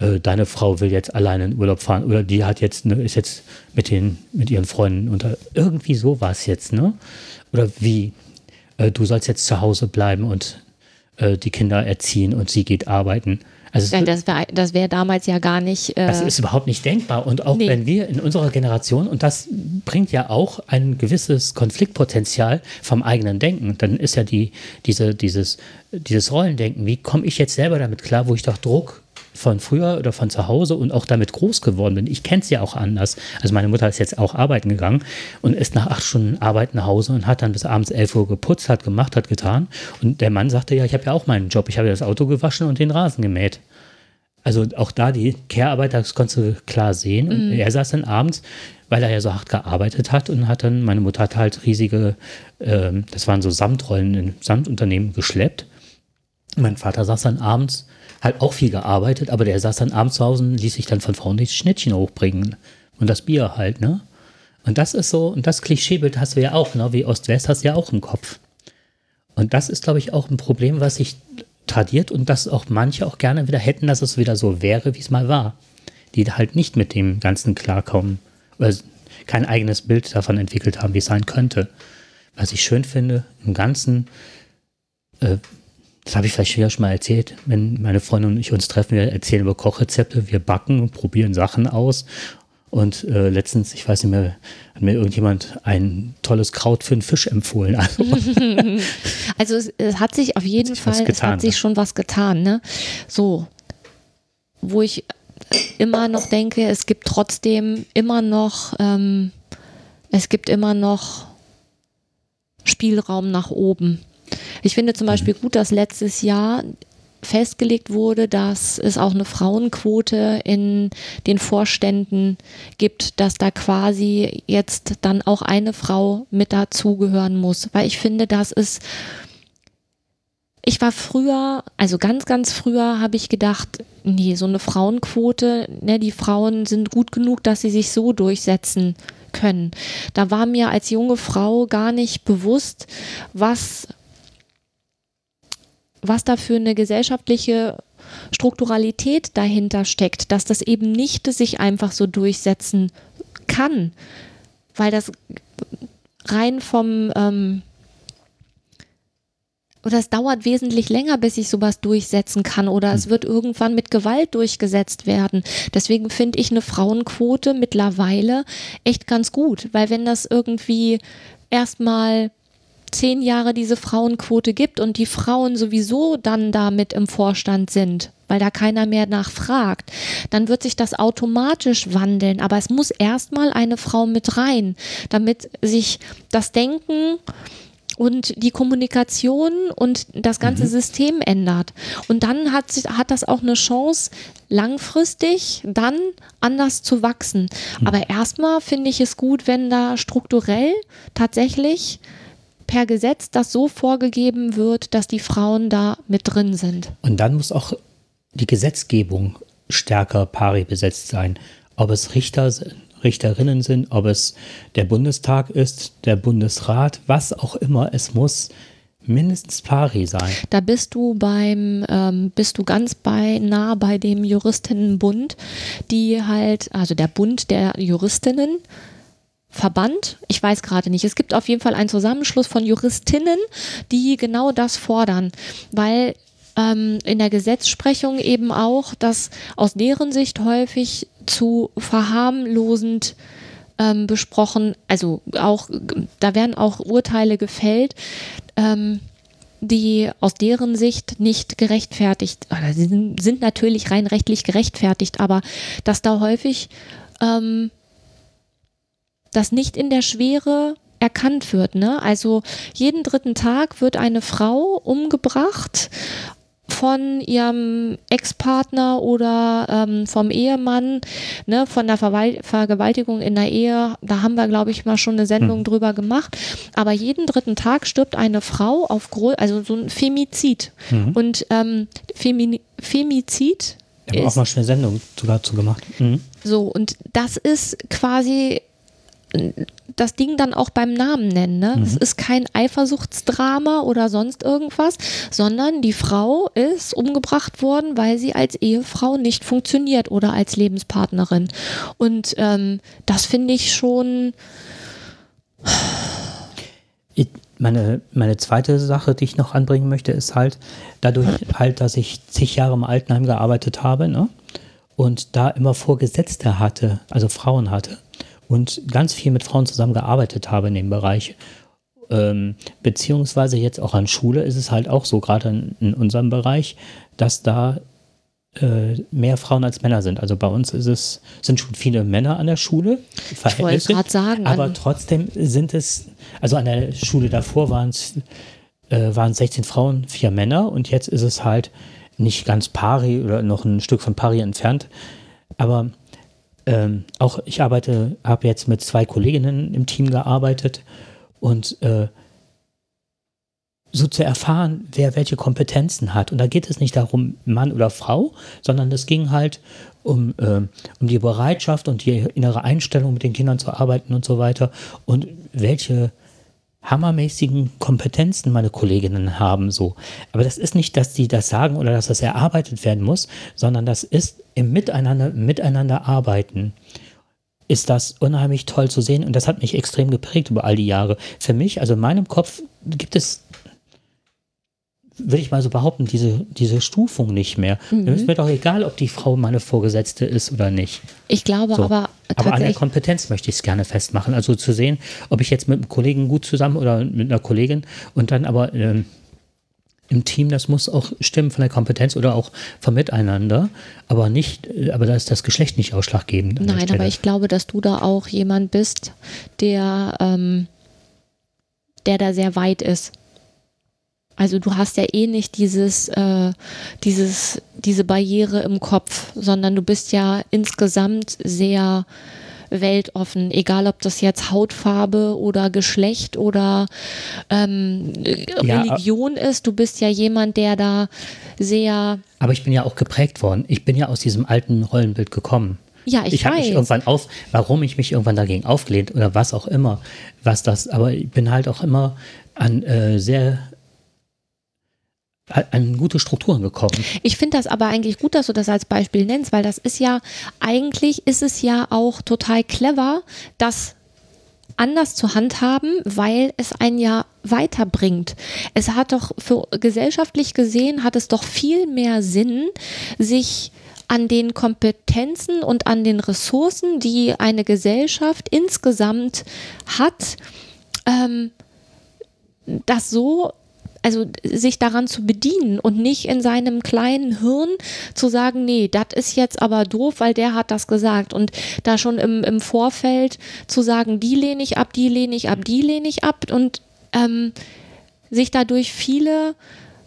[0.00, 3.14] Äh, deine Frau will jetzt alleine in Urlaub fahren oder die hat jetzt, ne, ist
[3.14, 3.44] jetzt
[3.74, 5.36] mit den, mit ihren Freunden unter.
[5.54, 6.94] Irgendwie so war es jetzt, ne?
[7.52, 8.12] Oder wie?
[8.76, 10.60] Äh, du sollst jetzt zu Hause bleiben und
[11.16, 13.40] äh, die Kinder erziehen und sie geht arbeiten.
[13.72, 15.96] Also Ja, das wäre das wär damals ja gar nicht.
[15.96, 17.26] Äh, das ist überhaupt nicht denkbar.
[17.26, 17.68] Und auch Nee.
[17.68, 19.48] wenn wir in unserer Generation, und das
[19.84, 24.52] bringt ja auch ein gewisses Konfliktpotenzial vom eigenen Denken, dann ist ja die,
[24.86, 25.58] diese, dieses,
[25.92, 29.02] dieses Rollendenken, wie komme ich jetzt selber damit klar, wo ich doch Druck
[29.40, 32.06] von früher oder von zu Hause und auch damit groß geworden bin.
[32.06, 33.16] Ich kenne es ja auch anders.
[33.40, 35.02] Also meine Mutter ist jetzt auch arbeiten gegangen
[35.40, 38.28] und ist nach acht Stunden Arbeit nach Hause und hat dann bis abends 11 Uhr
[38.28, 39.68] geputzt, hat gemacht, hat getan.
[40.02, 41.70] Und der Mann sagte, ja, ich habe ja auch meinen Job.
[41.70, 43.60] Ich habe ja das Auto gewaschen und den Rasen gemäht.
[44.42, 47.28] Also auch da die Care-Arbeit, das konntest du klar sehen.
[47.28, 48.42] Und er saß dann abends,
[48.90, 52.14] weil er ja so hart gearbeitet hat und hat dann, meine Mutter hat halt riesige,
[52.60, 55.64] ähm, das waren so Samtrollen in Samtunternehmen geschleppt.
[56.56, 57.86] Mein Vater saß dann abends,
[58.20, 61.00] hat auch viel gearbeitet, aber der saß dann abends zu Hause und ließ sich dann
[61.00, 62.56] von Frauen die Schnittchen hochbringen.
[62.98, 64.02] Und das Bier halt, ne?
[64.64, 67.62] Und das ist so, und das Klischeebild hast du ja auch, genau wie Ost-West hast
[67.64, 68.38] du ja auch im Kopf.
[69.34, 71.16] Und das ist, glaube ich, auch ein Problem, was sich
[71.66, 74.98] tradiert und das auch manche auch gerne wieder hätten, dass es wieder so wäre, wie
[74.98, 75.54] es mal war.
[76.14, 78.18] Die halt nicht mit dem Ganzen klarkommen
[78.58, 78.74] oder
[79.26, 81.68] kein eigenes Bild davon entwickelt haben, wie es sein könnte.
[82.34, 84.08] Was ich schön finde, im Ganzen,
[85.20, 85.36] äh,
[86.04, 88.96] das habe ich vielleicht ja schon mal erzählt, wenn meine Freundin und ich uns treffen,
[88.96, 92.06] wir erzählen über Kochrezepte, wir backen und probieren Sachen aus.
[92.70, 94.36] Und äh, letztens, ich weiß nicht mehr,
[94.74, 97.76] hat mir irgendjemand ein tolles Kraut für einen Fisch empfohlen.
[99.38, 101.56] Also, Also es, es hat sich auf jeden was Fall, es getan, hat sich ne?
[101.56, 102.60] schon was getan, ne?
[103.08, 103.46] So,
[104.60, 105.04] wo ich
[105.78, 109.32] immer noch denke, es gibt trotzdem immer noch, ähm,
[110.10, 111.26] es gibt immer noch
[112.64, 114.00] Spielraum nach oben.
[114.62, 116.62] Ich finde zum Beispiel gut, dass letztes Jahr
[117.22, 120.90] festgelegt wurde, dass es auch eine Frauenquote in
[121.26, 122.38] den Vorständen
[122.78, 127.68] gibt, dass da quasi jetzt dann auch eine Frau mit dazugehören muss.
[127.72, 128.82] Weil ich finde, das ist,
[130.64, 135.98] ich war früher, also ganz, ganz früher habe ich gedacht, nee, so eine Frauenquote, ne,
[135.98, 138.94] die Frauen sind gut genug, dass sie sich so durchsetzen
[139.32, 139.70] können.
[140.14, 142.86] Da war mir als junge Frau gar nicht bewusst,
[143.32, 143.86] was
[146.02, 147.78] was da für eine gesellschaftliche
[148.32, 152.90] Strukturalität dahinter steckt, dass das eben nicht sich einfach so durchsetzen
[153.46, 153.92] kann,
[154.74, 155.12] weil das
[156.26, 157.62] rein vom, ähm,
[159.84, 163.90] oder es dauert wesentlich länger, bis ich sowas durchsetzen kann oder es wird irgendwann mit
[163.90, 165.42] Gewalt durchgesetzt werden.
[165.72, 168.44] Deswegen finde ich eine Frauenquote mittlerweile
[168.84, 170.98] echt ganz gut, weil wenn das irgendwie
[171.48, 172.30] erstmal
[172.92, 178.38] zehn Jahre diese Frauenquote gibt und die Frauen sowieso dann damit im Vorstand sind, weil
[178.38, 179.90] da keiner mehr nachfragt,
[180.30, 182.40] dann wird sich das automatisch wandeln.
[182.40, 184.76] Aber es muss erstmal eine Frau mit rein,
[185.08, 185.98] damit sich
[186.30, 187.18] das Denken
[188.00, 190.68] und die Kommunikation und das ganze mhm.
[190.68, 191.74] System ändert.
[192.08, 194.10] Und dann hat, hat das auch eine Chance,
[194.48, 195.96] langfristig dann
[196.40, 197.50] anders zu wachsen.
[197.78, 197.86] Mhm.
[197.86, 200.72] Aber erstmal finde ich es gut, wenn da strukturell
[201.12, 202.00] tatsächlich
[202.70, 206.92] per Gesetz das so vorgegeben wird, dass die Frauen da mit drin sind.
[207.02, 207.72] Und dann muss auch
[208.32, 209.36] die Gesetzgebung
[209.68, 211.36] stärker pari besetzt sein.
[211.74, 214.34] Ob es Richter sind, Richterinnen sind, ob es
[214.76, 218.50] der Bundestag ist, der Bundesrat, was auch immer, es muss
[219.02, 220.30] mindestens pari sein.
[220.50, 225.36] Da bist du beim, ähm, bist du ganz bei nah bei dem Juristinnenbund,
[225.90, 228.58] die halt, also der Bund der Juristinnen,
[229.50, 231.04] Verband, ich weiß gerade nicht.
[231.04, 233.38] Es gibt auf jeden Fall einen Zusammenschluss von Juristinnen,
[233.90, 235.32] die genau das fordern,
[235.72, 236.14] weil
[236.56, 243.16] ähm, in der Gesetzsprechung eben auch, dass aus deren Sicht häufig zu verharmlosend
[243.78, 245.68] ähm, besprochen, also auch,
[246.20, 247.94] da werden auch Urteile gefällt,
[248.56, 249.00] ähm,
[249.60, 255.42] die aus deren Sicht nicht gerechtfertigt, oder sie sind, sind natürlich rein rechtlich gerechtfertigt, aber
[255.84, 256.68] dass da häufig
[257.20, 257.70] ähm,
[259.32, 261.74] das nicht in der Schwere erkannt wird.
[261.74, 262.00] Ne?
[262.02, 262.42] Also
[262.74, 265.90] jeden dritten Tag wird eine Frau umgebracht
[266.70, 271.00] von ihrem Ex-Partner oder ähm, vom Ehemann,
[271.46, 275.14] ne, von der Verwal Vergewaltigung in der Ehe, da haben wir, glaube ich, mal schon
[275.14, 275.64] eine Sendung hm.
[275.64, 276.38] drüber gemacht.
[276.74, 280.72] Aber jeden dritten Tag stirbt eine Frau auf Gro also so ein Femizid.
[280.90, 281.12] Mhm.
[281.12, 283.76] Und ähm, Femi Femizid.
[284.06, 285.84] Wir haben auch mal schon eine Sendung dazu gemacht.
[285.98, 286.20] Mhm.
[286.42, 288.62] So, und das ist quasi
[289.96, 291.58] das Ding dann auch beim Namen nennen.
[291.58, 291.76] Ne?
[291.76, 291.82] Mhm.
[291.82, 294.96] Es ist kein Eifersuchtsdrama oder sonst irgendwas,
[295.30, 301.48] sondern die Frau ist umgebracht worden, weil sie als Ehefrau nicht funktioniert oder als Lebenspartnerin.
[301.98, 304.32] Und ähm, das finde ich schon.
[307.58, 310.58] meine, meine zweite Sache, die ich noch anbringen möchte, ist halt
[311.00, 314.28] dadurch halt, dass ich zig Jahre im Altenheim gearbeitet habe ne?
[314.96, 317.98] und da immer Vorgesetzte hatte, also Frauen hatte
[318.50, 321.36] und ganz viel mit Frauen zusammengearbeitet habe in dem Bereich.
[322.10, 326.30] Ähm, beziehungsweise jetzt auch an Schule ist es halt auch so, gerade in, in unserem
[326.30, 326.76] Bereich,
[327.16, 327.78] dass da
[328.56, 330.18] äh, mehr Frauen als Männer sind.
[330.18, 332.98] Also bei uns ist es, sind schon viele Männer an der Schule.
[333.30, 334.44] Ich wollte gerade sagen.
[334.48, 336.06] Aber trotzdem sind es,
[336.40, 338.14] also an der Schule davor waren es
[338.88, 341.70] äh, waren 16 Frauen, vier Männer und jetzt ist es halt
[342.16, 344.88] nicht ganz pari oder noch ein Stück von pari entfernt.
[345.56, 345.90] Aber
[346.66, 350.82] ähm, auch ich arbeite, habe jetzt mit zwei Kolleginnen im Team gearbeitet
[351.40, 352.08] und äh,
[353.92, 356.32] so zu erfahren, wer welche Kompetenzen hat.
[356.32, 359.60] Und da geht es nicht darum, Mann oder Frau, sondern es ging halt
[360.02, 360.62] um, äh,
[361.00, 364.70] um die Bereitschaft und die innere Einstellung, mit den Kindern zu arbeiten und so weiter.
[365.06, 366.12] Und welche
[366.82, 369.96] hammermäßigen Kompetenzen meine Kolleginnen haben, so.
[370.32, 373.86] Aber das ist nicht, dass die das sagen oder dass das erarbeitet werden muss, sondern
[373.86, 376.72] das ist im Miteinander, Miteinander arbeiten.
[377.68, 380.86] Ist das unheimlich toll zu sehen und das hat mich extrem geprägt über all die
[380.86, 381.16] Jahre.
[381.38, 383.44] Für mich, also in meinem Kopf, gibt es
[385.24, 387.78] würde ich mal so behaupten, diese, diese Stufung nicht mehr.
[387.90, 388.06] Mhm.
[388.06, 391.00] Dann ist mir doch egal, ob die Frau meine Vorgesetzte ist oder nicht.
[391.28, 391.84] Ich glaube so.
[391.84, 392.10] aber.
[392.36, 394.34] Aber an der Kompetenz möchte ich es gerne festmachen.
[394.34, 394.98] Also zu sehen,
[395.30, 397.82] ob ich jetzt mit einem Kollegen gut zusammen oder mit einer Kollegin
[398.14, 399.04] und dann aber ähm,
[400.10, 403.70] im Team, das muss auch stimmen von der Kompetenz oder auch vom Miteinander,
[404.08, 406.60] aber nicht, äh, aber da ist das Geschlecht nicht ausschlaggebend.
[406.60, 409.12] Nein, aber ich glaube, dass du da auch jemand bist,
[409.60, 410.66] der, ähm,
[412.06, 413.12] der da sehr weit ist.
[414.40, 416.52] Also du hast ja eh nicht dieses, äh,
[417.04, 422.06] dieses, diese Barriere im Kopf, sondern du bist ja insgesamt sehr
[422.70, 426.86] weltoffen, egal ob das jetzt Hautfarbe oder Geschlecht oder
[427.50, 428.14] ähm,
[428.62, 429.66] ja, Religion ist.
[429.66, 431.08] Du bist ja jemand, der da
[431.58, 432.18] sehr.
[432.38, 433.66] Aber ich bin ja auch geprägt worden.
[433.68, 435.76] Ich bin ja aus diesem alten Rollenbild gekommen.
[436.06, 439.52] Ja, ich, ich habe mich irgendwann auf, warum ich mich irgendwann dagegen aufgelehnt oder was
[439.52, 440.00] auch immer,
[440.42, 442.16] was das, aber ich bin halt auch immer
[442.54, 443.58] an äh, sehr
[445.50, 447.04] an gute Strukturen gekommen.
[447.22, 449.98] Ich finde das aber eigentlich gut, dass du das als Beispiel nennst, weil das ist
[449.98, 450.20] ja,
[450.60, 453.22] eigentlich ist es ja auch total clever,
[453.58, 453.94] dass
[454.76, 458.34] anders zu handhaben, weil es ein ja weiterbringt.
[458.74, 462.68] Es hat doch für gesellschaftlich gesehen hat es doch viel mehr Sinn,
[463.18, 463.72] sich
[464.08, 469.44] an den Kompetenzen und an den Ressourcen, die eine Gesellschaft insgesamt
[469.86, 470.36] hat,
[471.06, 471.52] ähm,
[472.86, 473.52] das so
[474.02, 477.68] also sich daran zu bedienen und nicht in seinem kleinen Hirn
[478.14, 481.34] zu sagen, nee, das ist jetzt aber doof, weil der hat das gesagt.
[481.34, 485.50] Und da schon im, im Vorfeld zu sagen, die lehne ich ab, die lehne ich
[485.50, 486.80] ab, die lehne ich ab und
[487.12, 487.52] ähm,
[488.30, 489.54] sich dadurch viele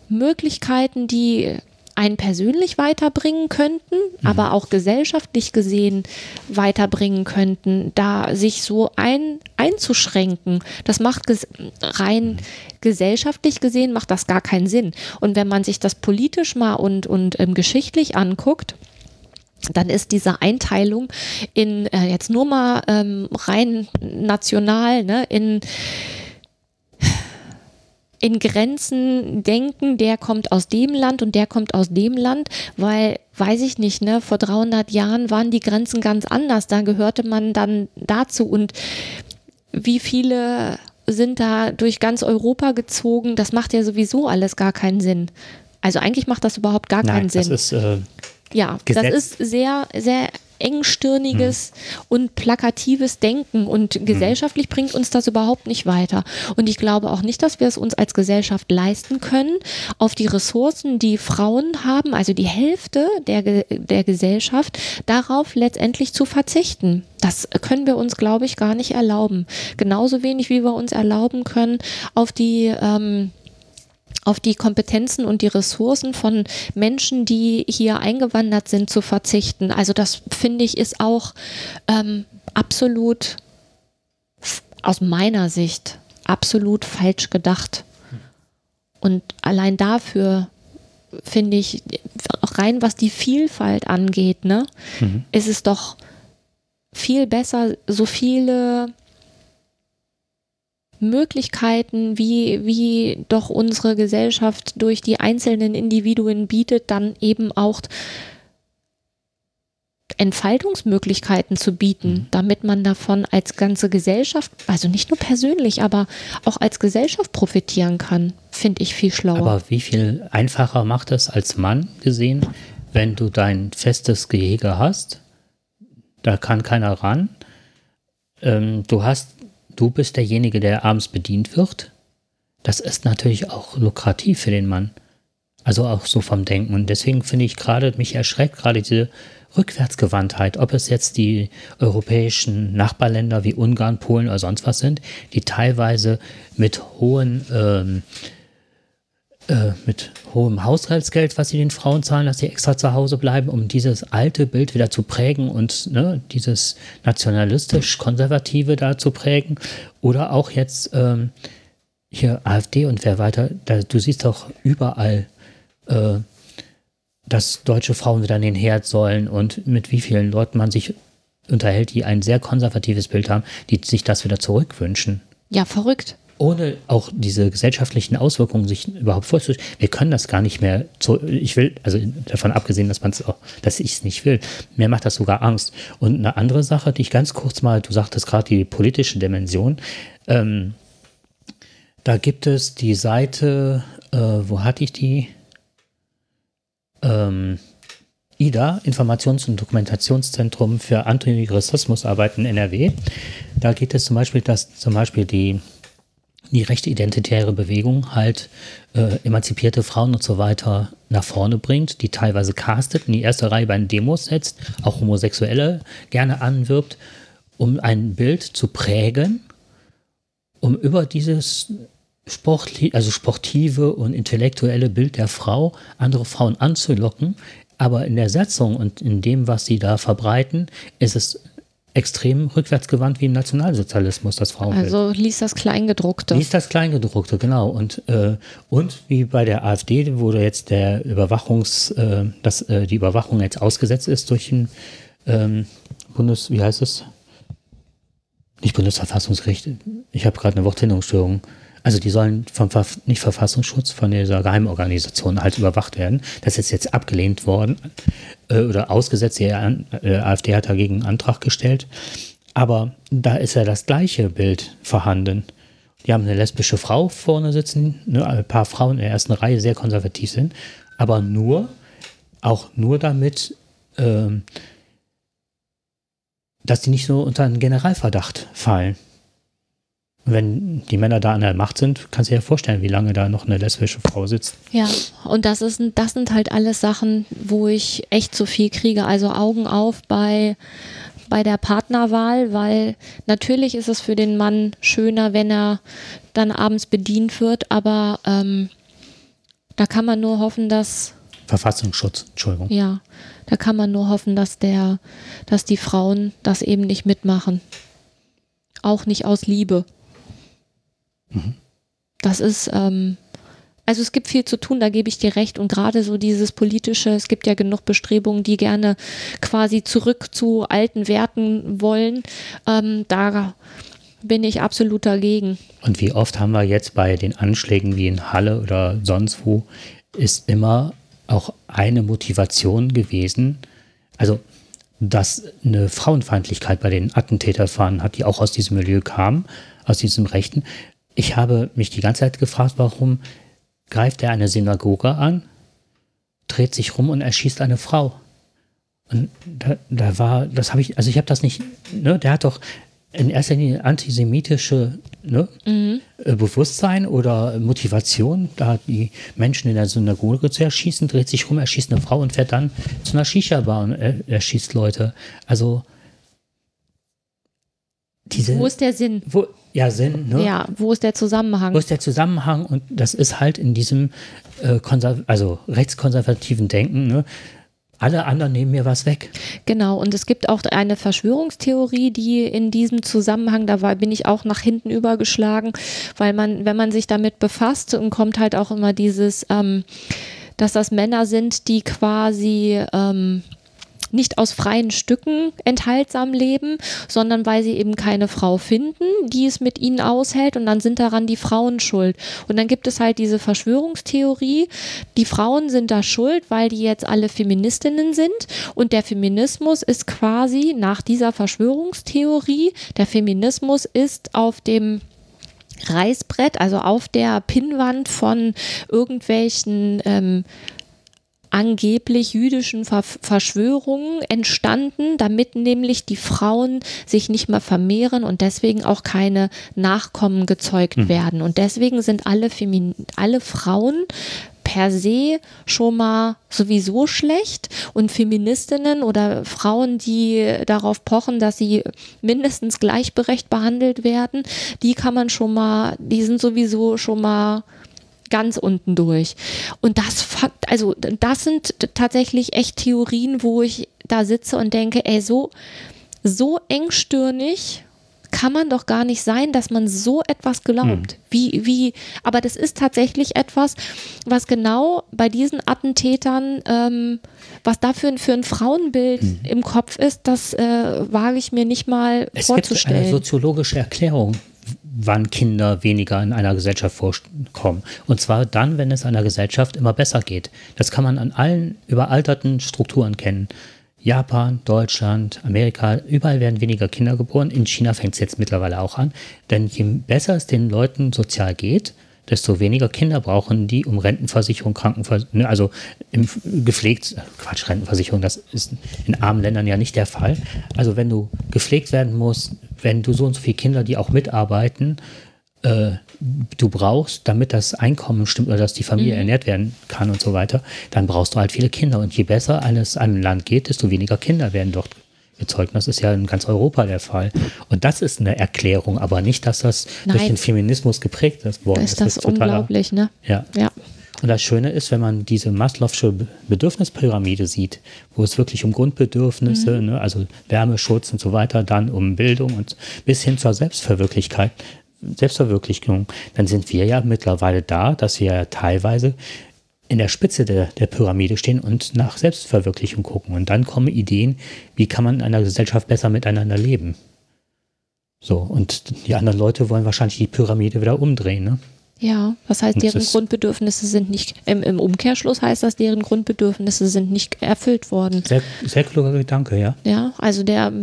[0.09, 1.57] Möglichkeiten, die
[1.95, 4.27] einen persönlich weiterbringen könnten, mhm.
[4.27, 6.03] aber auch gesellschaftlich gesehen
[6.47, 11.47] weiterbringen könnten, da sich so ein, einzuschränken, das macht ges
[11.81, 12.37] rein
[12.81, 14.91] gesellschaftlich gesehen, macht das gar keinen Sinn.
[15.21, 18.75] Und wenn man sich das politisch mal und, und ähm, geschichtlich anguckt,
[19.71, 21.07] dann ist diese Einteilung
[21.53, 25.61] in äh, jetzt nur mal ähm, rein national, ne, in
[28.23, 32.47] in Grenzen denken, der kommt aus dem Land und der kommt aus dem Land,
[32.77, 37.27] weil, weiß ich nicht, ne, vor 300 Jahren waren die Grenzen ganz anders, da gehörte
[37.27, 38.71] man dann dazu und
[39.73, 45.01] wie viele sind da durch ganz Europa gezogen, das macht ja sowieso alles gar keinen
[45.01, 45.29] Sinn.
[45.81, 47.49] Also eigentlich macht das überhaupt gar Nein, keinen Sinn.
[47.49, 47.97] Das ist, äh,
[48.53, 49.03] ja, Gesetz.
[49.03, 50.29] das ist sehr, sehr
[50.63, 52.05] engstirniges hm.
[52.09, 54.05] und plakatives Denken und hm.
[54.05, 54.69] gesellschaftlich hm.
[54.69, 56.23] bringt uns das überhaupt nicht weiter.
[56.55, 59.57] Und ich glaube auch nicht, dass wir es uns als Gesellschaft leisten können,
[59.97, 66.25] auf die Ressourcen, die Frauen haben, also die Hälfte der, der Gesellschaft, darauf letztendlich zu
[66.25, 67.03] verzichten.
[67.21, 69.47] Das können wir uns, glaube ich, gar nicht erlauben.
[69.77, 71.77] Genauso wenig, wie wir uns erlauben können,
[72.15, 73.31] auf die ähm,
[74.25, 76.45] auf die Kompetenzen und die Ressourcen von
[76.75, 79.71] Menschen, die hier eingewandert sind, zu verzichten.
[79.71, 81.33] Also das finde ich ist auch
[81.87, 83.37] ähm, absolut
[84.81, 87.83] aus meiner Sicht absolut falsch gedacht.
[88.99, 90.49] Und allein dafür
[91.23, 91.83] finde ich,
[92.41, 94.65] rein was die Vielfalt angeht, ne,
[94.99, 95.25] mhm.
[95.31, 95.97] ist es doch
[96.93, 98.87] viel besser, so viele
[101.03, 107.81] Möglichkeiten, wie, wie doch unsere Gesellschaft durch die einzelnen Individuen bietet, dann eben auch
[110.17, 112.27] Entfaltungsmöglichkeiten zu bieten, mhm.
[112.31, 116.07] damit man davon als ganze Gesellschaft, also nicht nur persönlich, aber
[116.45, 119.37] auch als Gesellschaft profitieren kann, finde ich viel schlauer.
[119.37, 122.45] Aber wie viel einfacher macht es als Mann gesehen,
[122.91, 125.21] wenn du dein festes Gehege hast?
[126.21, 127.29] Da kann keiner ran.
[128.41, 129.32] Ähm, du hast
[129.75, 131.91] du bist derjenige, der abends bedient wird,
[132.63, 134.91] das ist natürlich auch lukrativ für den Mann.
[135.65, 136.73] Also auch so vom Denken.
[136.73, 139.09] Und deswegen finde ich gerade, mich erschreckt gerade diese
[139.55, 141.49] Rückwärtsgewandtheit, ob es jetzt die
[141.79, 145.01] europäischen Nachbarländer wie Ungarn, Polen oder sonst was sind,
[145.33, 146.19] die teilweise
[146.57, 148.03] mit hohen ähm,
[149.47, 153.49] äh, mit hohem Haushaltsgeld, was sie den Frauen zahlen, dass sie extra zu Hause bleiben,
[153.49, 159.55] um dieses alte Bild wieder zu prägen und ne, dieses nationalistisch-konservative da zu prägen.
[160.01, 161.31] Oder auch jetzt ähm,
[162.09, 165.27] hier AfD und wer weiter, da, du siehst doch überall,
[165.87, 166.15] äh,
[167.27, 170.93] dass deutsche Frauen wieder in den Herd sollen und mit wie vielen Leuten man sich
[171.49, 175.21] unterhält, die ein sehr konservatives Bild haben, die sich das wieder zurückwünschen.
[175.49, 179.67] Ja, verrückt ohne auch diese gesellschaftlichen Auswirkungen sich überhaupt vorzustellen.
[179.79, 180.85] Wir können das gar nicht mehr.
[180.99, 184.39] Zu, ich will, also davon abgesehen, dass man es auch, dass ich es nicht will.
[184.75, 185.73] Mir macht das sogar Angst.
[185.99, 189.77] Und eine andere Sache, die ich ganz kurz mal, du sagtest gerade die politische Dimension.
[190.27, 190.73] Ähm,
[192.03, 195.29] da gibt es die Seite, äh, wo hatte ich die?
[197.01, 197.59] Ähm,
[198.39, 202.91] IDA, Informations- und Dokumentationszentrum für Antirassismusarbeit in NRW.
[203.55, 205.61] Da geht es zum Beispiel, dass zum Beispiel die
[206.53, 208.49] die rechte identitäre Bewegung halt
[208.93, 213.51] äh, emanzipierte Frauen und so weiter nach vorne bringt, die teilweise castet, in die erste
[213.51, 215.81] Reihe bei den Demos setzt, auch Homosexuelle
[216.11, 216.97] gerne anwirbt,
[217.57, 219.41] um ein Bild zu prägen,
[220.59, 221.73] um über dieses
[222.27, 227.35] Sportli also sportive und intellektuelle Bild der Frau andere Frauen anzulocken.
[227.79, 230.67] Aber in der Setzung und in dem, was sie da verbreiten,
[230.99, 231.41] ist es
[231.93, 234.85] extrem rückwärtsgewandt wie im Nationalsozialismus, das Frauenbild.
[234.85, 236.33] Also liest das Kleingedruckte.
[236.33, 237.69] Liest das Kleingedruckte, genau.
[237.69, 238.37] Und, äh,
[238.69, 243.61] und wie bei der AfD, wo jetzt der Überwachungs, äh, das, äh, die Überwachung jetzt
[243.61, 244.69] ausgesetzt ist durch ein
[245.27, 245.67] ähm,
[246.15, 247.05] Bundes, wie heißt es?
[248.61, 249.69] Nicht Bundesverfassungsgericht,
[250.11, 251.41] ich habe gerade eine Wortfindungsstörung.
[251.83, 256.21] Also die sollen vom Verf nicht Verfassungsschutz, von dieser Geheimorganisation halt überwacht werden.
[256.41, 257.77] Das ist jetzt abgelehnt worden
[258.49, 259.39] äh, oder ausgesetzt.
[259.39, 261.87] Die äh, AfD hat dagegen einen Antrag gestellt.
[262.53, 265.43] Aber da ist ja das gleiche Bild vorhanden.
[266.05, 269.61] Die haben eine lesbische Frau vorne sitzen, ne, ein paar Frauen in der ersten Reihe
[269.61, 270.53] sehr konservativ sind,
[270.97, 271.69] aber nur,
[272.41, 273.55] auch nur damit,
[273.97, 274.43] ähm,
[276.63, 278.97] dass die nicht so unter einen Generalverdacht fallen.
[280.25, 283.11] Wenn die Männer da an der Macht sind, kannst du dir ja vorstellen, wie lange
[283.11, 284.55] da noch eine lesbische Frau sitzt.
[284.71, 284.87] Ja,
[285.25, 289.05] und das ist, das sind halt alles Sachen, wo ich echt zu viel kriege.
[289.05, 290.55] Also Augen auf bei,
[291.27, 292.95] bei der Partnerwahl, weil
[293.25, 295.81] natürlich ist es für den Mann schöner, wenn er
[296.33, 298.69] dann abends bedient wird, aber ähm,
[299.75, 301.13] da kann man nur hoffen, dass
[301.47, 302.69] Verfassungsschutz, Entschuldigung.
[302.69, 303.01] ja,
[303.45, 304.99] da kann man nur hoffen, dass der,
[305.45, 307.61] dass die Frauen das eben nicht mitmachen.
[308.81, 309.85] Auch nicht aus Liebe.
[312.21, 313.17] Das ist, ähm,
[313.85, 315.59] also es gibt viel zu tun, da gebe ich dir recht.
[315.59, 318.95] Und gerade so dieses politische, es gibt ja genug Bestrebungen, die gerne
[319.41, 322.23] quasi zurück zu alten Werten wollen.
[322.67, 323.55] Ähm, da
[324.21, 325.57] bin ich absolut dagegen.
[325.81, 329.63] Und wie oft haben wir jetzt bei den Anschlägen wie in Halle oder sonst wo,
[330.15, 330.93] ist immer
[331.27, 333.57] auch eine Motivation gewesen,
[334.17, 334.39] also
[334.99, 339.45] dass eine Frauenfeindlichkeit bei den Attentätern hat, die auch aus diesem Milieu kam,
[339.85, 340.63] aus diesem Rechten.
[341.15, 343.19] Ich habe mich die ganze Zeit gefragt, warum
[343.89, 345.43] greift er eine Synagoge an,
[346.47, 348.19] dreht sich rum und erschießt eine Frau.
[349.09, 351.61] Und da, da war, das habe ich, also ich habe das nicht,
[351.91, 352.59] ne, der hat doch
[353.11, 360.49] in erster Linie antisemitische ne, äh, Bewusstsein oder Motivation, da die Menschen in der Synagoge
[360.49, 362.71] zu erschießen, dreht sich rum, erschießt eine Frau und fährt dann
[363.03, 365.13] zu einer Shisha-Bar und er, erschießt Leute.
[365.45, 365.83] Also
[368.25, 369.21] diese, Wo ist der Sinn?
[369.27, 370.45] wo, ja, Sinn, ne?
[370.45, 371.73] Ja, wo ist der Zusammenhang?
[371.73, 372.65] Wo ist der Zusammenhang?
[372.65, 374.11] Und das ist halt in diesem
[374.61, 374.79] äh,
[375.25, 377.25] also rechtskonservativen Denken, ne?
[377.99, 379.29] Alle anderen nehmen mir was weg.
[379.65, 384.25] Genau, und es gibt auch eine Verschwörungstheorie, die in diesem Zusammenhang, da war, bin ich
[384.25, 385.71] auch nach hinten übergeschlagen,
[386.17, 389.85] weil man, wenn man sich damit befasst, und kommt halt auch immer dieses, ähm,
[390.57, 393.41] dass das Männer sind, die quasi ähm,
[394.13, 399.59] nicht aus freien Stücken enthaltsam leben, sondern weil sie eben keine Frau finden, die es
[399.59, 400.55] mit ihnen aushält.
[400.55, 402.15] Und dann sind daran die Frauen schuld.
[402.47, 404.69] Und dann gibt es halt diese Verschwörungstheorie,
[405.17, 408.29] die Frauen sind da schuld, weil die jetzt alle Feministinnen sind.
[408.75, 415.01] Und der Feminismus ist quasi nach dieser Verschwörungstheorie, der Feminismus ist auf dem
[415.85, 418.53] Reißbrett, also auf der Pinnwand von
[418.89, 420.45] irgendwelchen ähm,
[421.53, 428.83] angeblich jüdischen Ver Verschwörungen entstanden, damit nämlich die Frauen sich nicht mehr vermehren und deswegen
[428.83, 431.41] auch keine Nachkommen gezeugt werden.
[431.41, 434.05] Und deswegen sind alle, Femin alle Frauen
[434.63, 441.83] per se schon mal sowieso schlecht und Feministinnen oder Frauen, die darauf pochen, dass sie
[442.21, 444.43] mindestens gleichberechtigt behandelt werden,
[444.81, 447.63] die kann man schon mal, die sind sowieso schon mal
[448.33, 449.35] ganz unten durch.
[449.79, 450.25] Und das,
[450.67, 455.51] also das sind tatsächlich echt Theorien, wo ich da sitze und denke, ey, so,
[456.23, 457.83] so engstirnig
[458.31, 461.17] kann man doch gar nicht sein, dass man so etwas glaubt.
[461.29, 463.75] Wie, wie, aber das ist tatsächlich etwas,
[464.25, 467.19] was genau bei diesen Attentätern, ähm,
[467.63, 472.21] was da für, ein- Frauenbild im Kopf ist, das äh, wage ich mir nicht mal
[472.33, 473.11] Es gibt eine vorzustellen.
[473.11, 474.35] soziologische Erklärung,
[474.95, 477.83] wann Kinder weniger in einer Gesellschaft vorkommen.
[478.05, 480.51] Und zwar dann, wenn es einer Gesellschaft immer besser geht.
[480.75, 483.47] Das kann man an allen überalterten Strukturen kennen.
[483.99, 487.51] Japan, Deutschland, Amerika, überall werden weniger Kinder geboren.
[487.51, 489.13] In China fängt es jetzt mittlerweile auch an.
[489.49, 491.93] Denn je besser es den Leuten sozial geht,
[492.29, 495.71] desto weniger Kinder brauchen die, um Rentenversicherung, Krankenversicherung, ne, also
[496.11, 498.73] im, gepflegt, Quatsch, Rentenversicherung, das ist
[499.05, 500.37] in armen Ländern ja nicht der Fall.
[500.77, 504.09] Also wenn du gepflegt werden musst, wenn du so und so viele Kinder, die auch
[504.09, 504.97] mitarbeiten,
[505.63, 505.91] äh,
[506.57, 510.33] du brauchst, damit das Einkommen stimmt oder dass die Familie ernährt werden kann und so
[510.33, 510.61] weiter,
[510.91, 511.99] dann brauchst du halt viele Kinder.
[511.99, 514.89] Und je besser eines einem Land geht, desto weniger Kinder werden dort
[515.73, 517.31] Das ist ja in ganz Europa der Fall.
[517.69, 520.27] Und das ist eine Erklärung, aber nicht, dass das durch Nein.
[520.29, 523.09] den Feminismus geprägt ist worden ist das totaler- unglaublich, ne?
[523.25, 523.45] Ja.
[523.55, 523.71] Ja.
[524.21, 527.81] Und das Schöne ist, wenn man diese Maslow'sche Be- Bedürfnispyramide sieht,
[528.15, 532.77] wo es wirklich um Grundbedürfnisse, ne, also Wärmeschutz und so weiter, dann um Bildung und
[533.05, 534.51] bis hin zur Selbstverwirklichkeit,
[535.17, 539.13] Selbstverwirklichung, dann sind wir ja mittlerweile da, dass wir ja teilweise
[539.87, 543.35] in der Spitze der, der Pyramide stehen und nach Selbstverwirklichung gucken.
[543.35, 544.37] Und dann kommen Ideen,
[544.75, 546.95] wie kann man in einer Gesellschaft besser miteinander leben.
[548.23, 551.59] So, und die anderen Leute wollen wahrscheinlich die Pyramide wieder umdrehen, ne?
[551.99, 557.11] Ja, das heißt, deren Grundbedürfnisse sind nicht, im, im Umkehrschluss heißt das, deren Grundbedürfnisse sind
[557.11, 558.23] nicht erfüllt worden.
[558.27, 559.75] Sehr, sehr kluger Gedanke, ja.
[559.85, 560.73] Ja, also der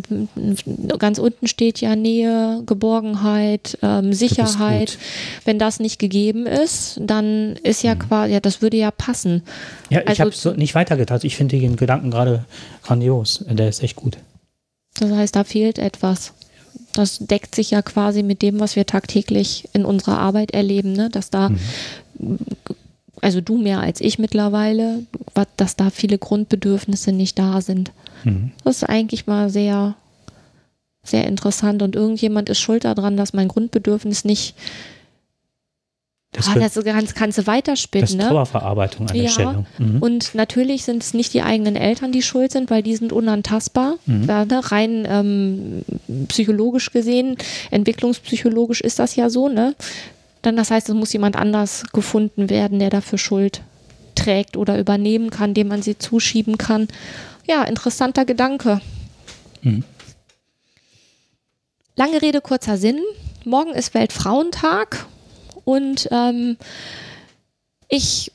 [0.99, 4.97] ganz unten steht ja Nähe, Geborgenheit, ähm, Sicherheit.
[5.45, 9.43] Wenn das nicht gegeben ist, dann ist ja quasi, ja, das würde ja passen.
[9.91, 11.25] Ja, ich Also- habe so nicht weitergedacht.
[11.25, 12.47] Ich finde den Gedanken gerade
[12.83, 13.45] grandios.
[13.47, 14.17] Der ist echt gut.
[14.99, 16.33] Das heißt, da fehlt etwas.
[16.93, 21.09] Das deckt sich ja quasi mit dem, was wir tagtäglich in unserer Arbeit erleben, ne?
[21.09, 21.51] dass da,
[23.21, 25.05] also du mehr als ich mittlerweile,
[25.57, 27.93] dass da viele Grundbedürfnisse nicht da sind.
[28.25, 28.53] Mhm.
[28.65, 29.95] Das ist eigentlich mal sehr,
[31.03, 34.55] sehr interessant und irgendjemand ist schuld daran, dass mein Grundbedürfnis nicht,
[36.33, 38.29] Das, ah, das kannst, kannst du das weiterspinnen, ist ne?
[38.29, 39.67] Trauerverarbeitung an der Ja, Stelle.
[39.79, 39.99] Mhm.
[40.01, 43.97] Und natürlich sind es nicht die eigenen Eltern, die schuld sind, weil die sind unantastbar.
[44.07, 44.29] Mhm.
[44.29, 45.83] Da, ne, rein ähm,
[46.29, 47.37] psychologisch gesehen,
[47.73, 49.75] entwicklungspsychologisch ist das ja so, ne?
[50.43, 53.63] Dann das heißt, es muss jemand anders gefunden werden, der dafür Schuld
[54.15, 56.87] trägt oder übernehmen kann, dem man sie zuschieben kann.
[57.49, 58.81] Ja, interessanter Gedanke.
[59.63, 59.83] Mhm.
[61.97, 63.01] Lange Rede, kurzer Sinn.
[63.45, 65.07] Morgen ist Weltfrauentag
[65.71, 66.57] und ähm,
[67.89, 68.33] ich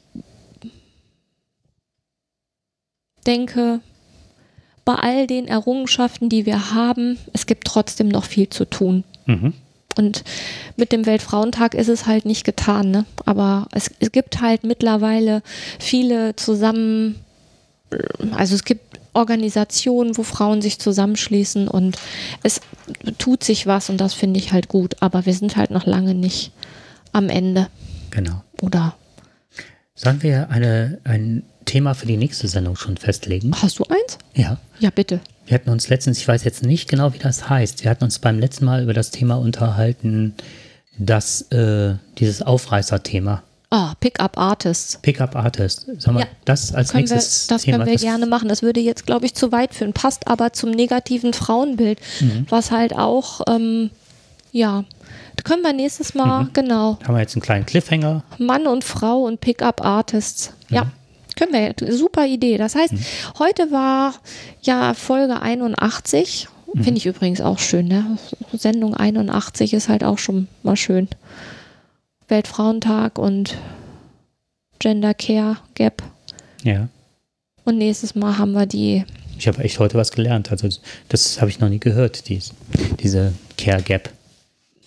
[3.26, 3.80] denke,
[4.86, 9.04] bei all den Errungenschaften, die wir haben, es gibt trotzdem noch viel zu tun.
[9.26, 9.54] Mhm.
[9.98, 10.24] Und
[10.76, 13.06] mit dem Weltfrauentag ist es halt nicht getan, ne?
[13.26, 15.42] Aber es, es gibt halt mittlerweile
[15.80, 17.16] viele zusammen,
[18.32, 21.98] also es gibt Organisationen, wo Frauen sich zusammenschließen und
[22.44, 22.60] es
[23.18, 24.98] tut sich was und das finde ich halt gut.
[25.00, 26.52] Aber wir sind halt noch lange nicht
[27.16, 27.68] am Ende.
[28.12, 28.44] Genau.
[28.62, 28.94] Oder
[29.96, 33.52] Sollen wir eine, ein Thema für die nächste Sendung schon festlegen?
[33.62, 34.18] hast du eins?
[34.34, 34.58] Ja.
[34.80, 35.22] Ja, bitte.
[35.46, 38.20] Wir hatten uns letztens, ich weiß jetzt nicht genau, wie das heißt, wir hatten uns
[38.20, 40.34] beim letzten Mal über das Thema unterhalten,
[40.98, 43.42] dass äh, dieses Aufreißer-Thema,
[43.72, 45.00] Ah, Pickup Artists.
[45.02, 46.28] Pickup Artist, sollen wir Ja.
[46.46, 48.48] das als Können wir, nächstes das Thema können wir gerne machen.
[48.48, 49.92] Das würde jetzt, glaube ich, zu weit führen.
[49.92, 52.46] Passt aber zum negativen Frauenbild, Mhm.
[52.50, 53.90] was halt auch, ähm,
[54.52, 54.86] ja,
[55.36, 56.50] da können wir nächstes Mal, Mhm.
[56.54, 58.24] genau, Haben wir jetzt einen kleinen Cliffhanger?
[58.38, 60.54] Mann und Frau und Pickup Artists.
[60.70, 60.92] Ja,
[61.36, 62.58] können wir, super Idee.
[62.58, 62.94] Das heißt,
[63.40, 64.14] heute war
[64.62, 66.48] ja Folge 81.
[66.76, 68.18] Finde ich übrigens auch schön, ne?
[68.52, 71.08] Sendung 81 ist halt auch schon mal schön.
[72.28, 73.58] Weltfrauentag und
[74.80, 76.04] Gender Care Gap.
[76.64, 76.90] Ja.
[77.64, 79.06] Und nächstes Mal haben wir die,
[79.38, 80.52] Ich habe echt heute was gelernt.
[80.52, 80.68] Also
[81.10, 82.54] das habe ich noch nie gehört, dies,
[83.02, 84.10] diese Care Gap.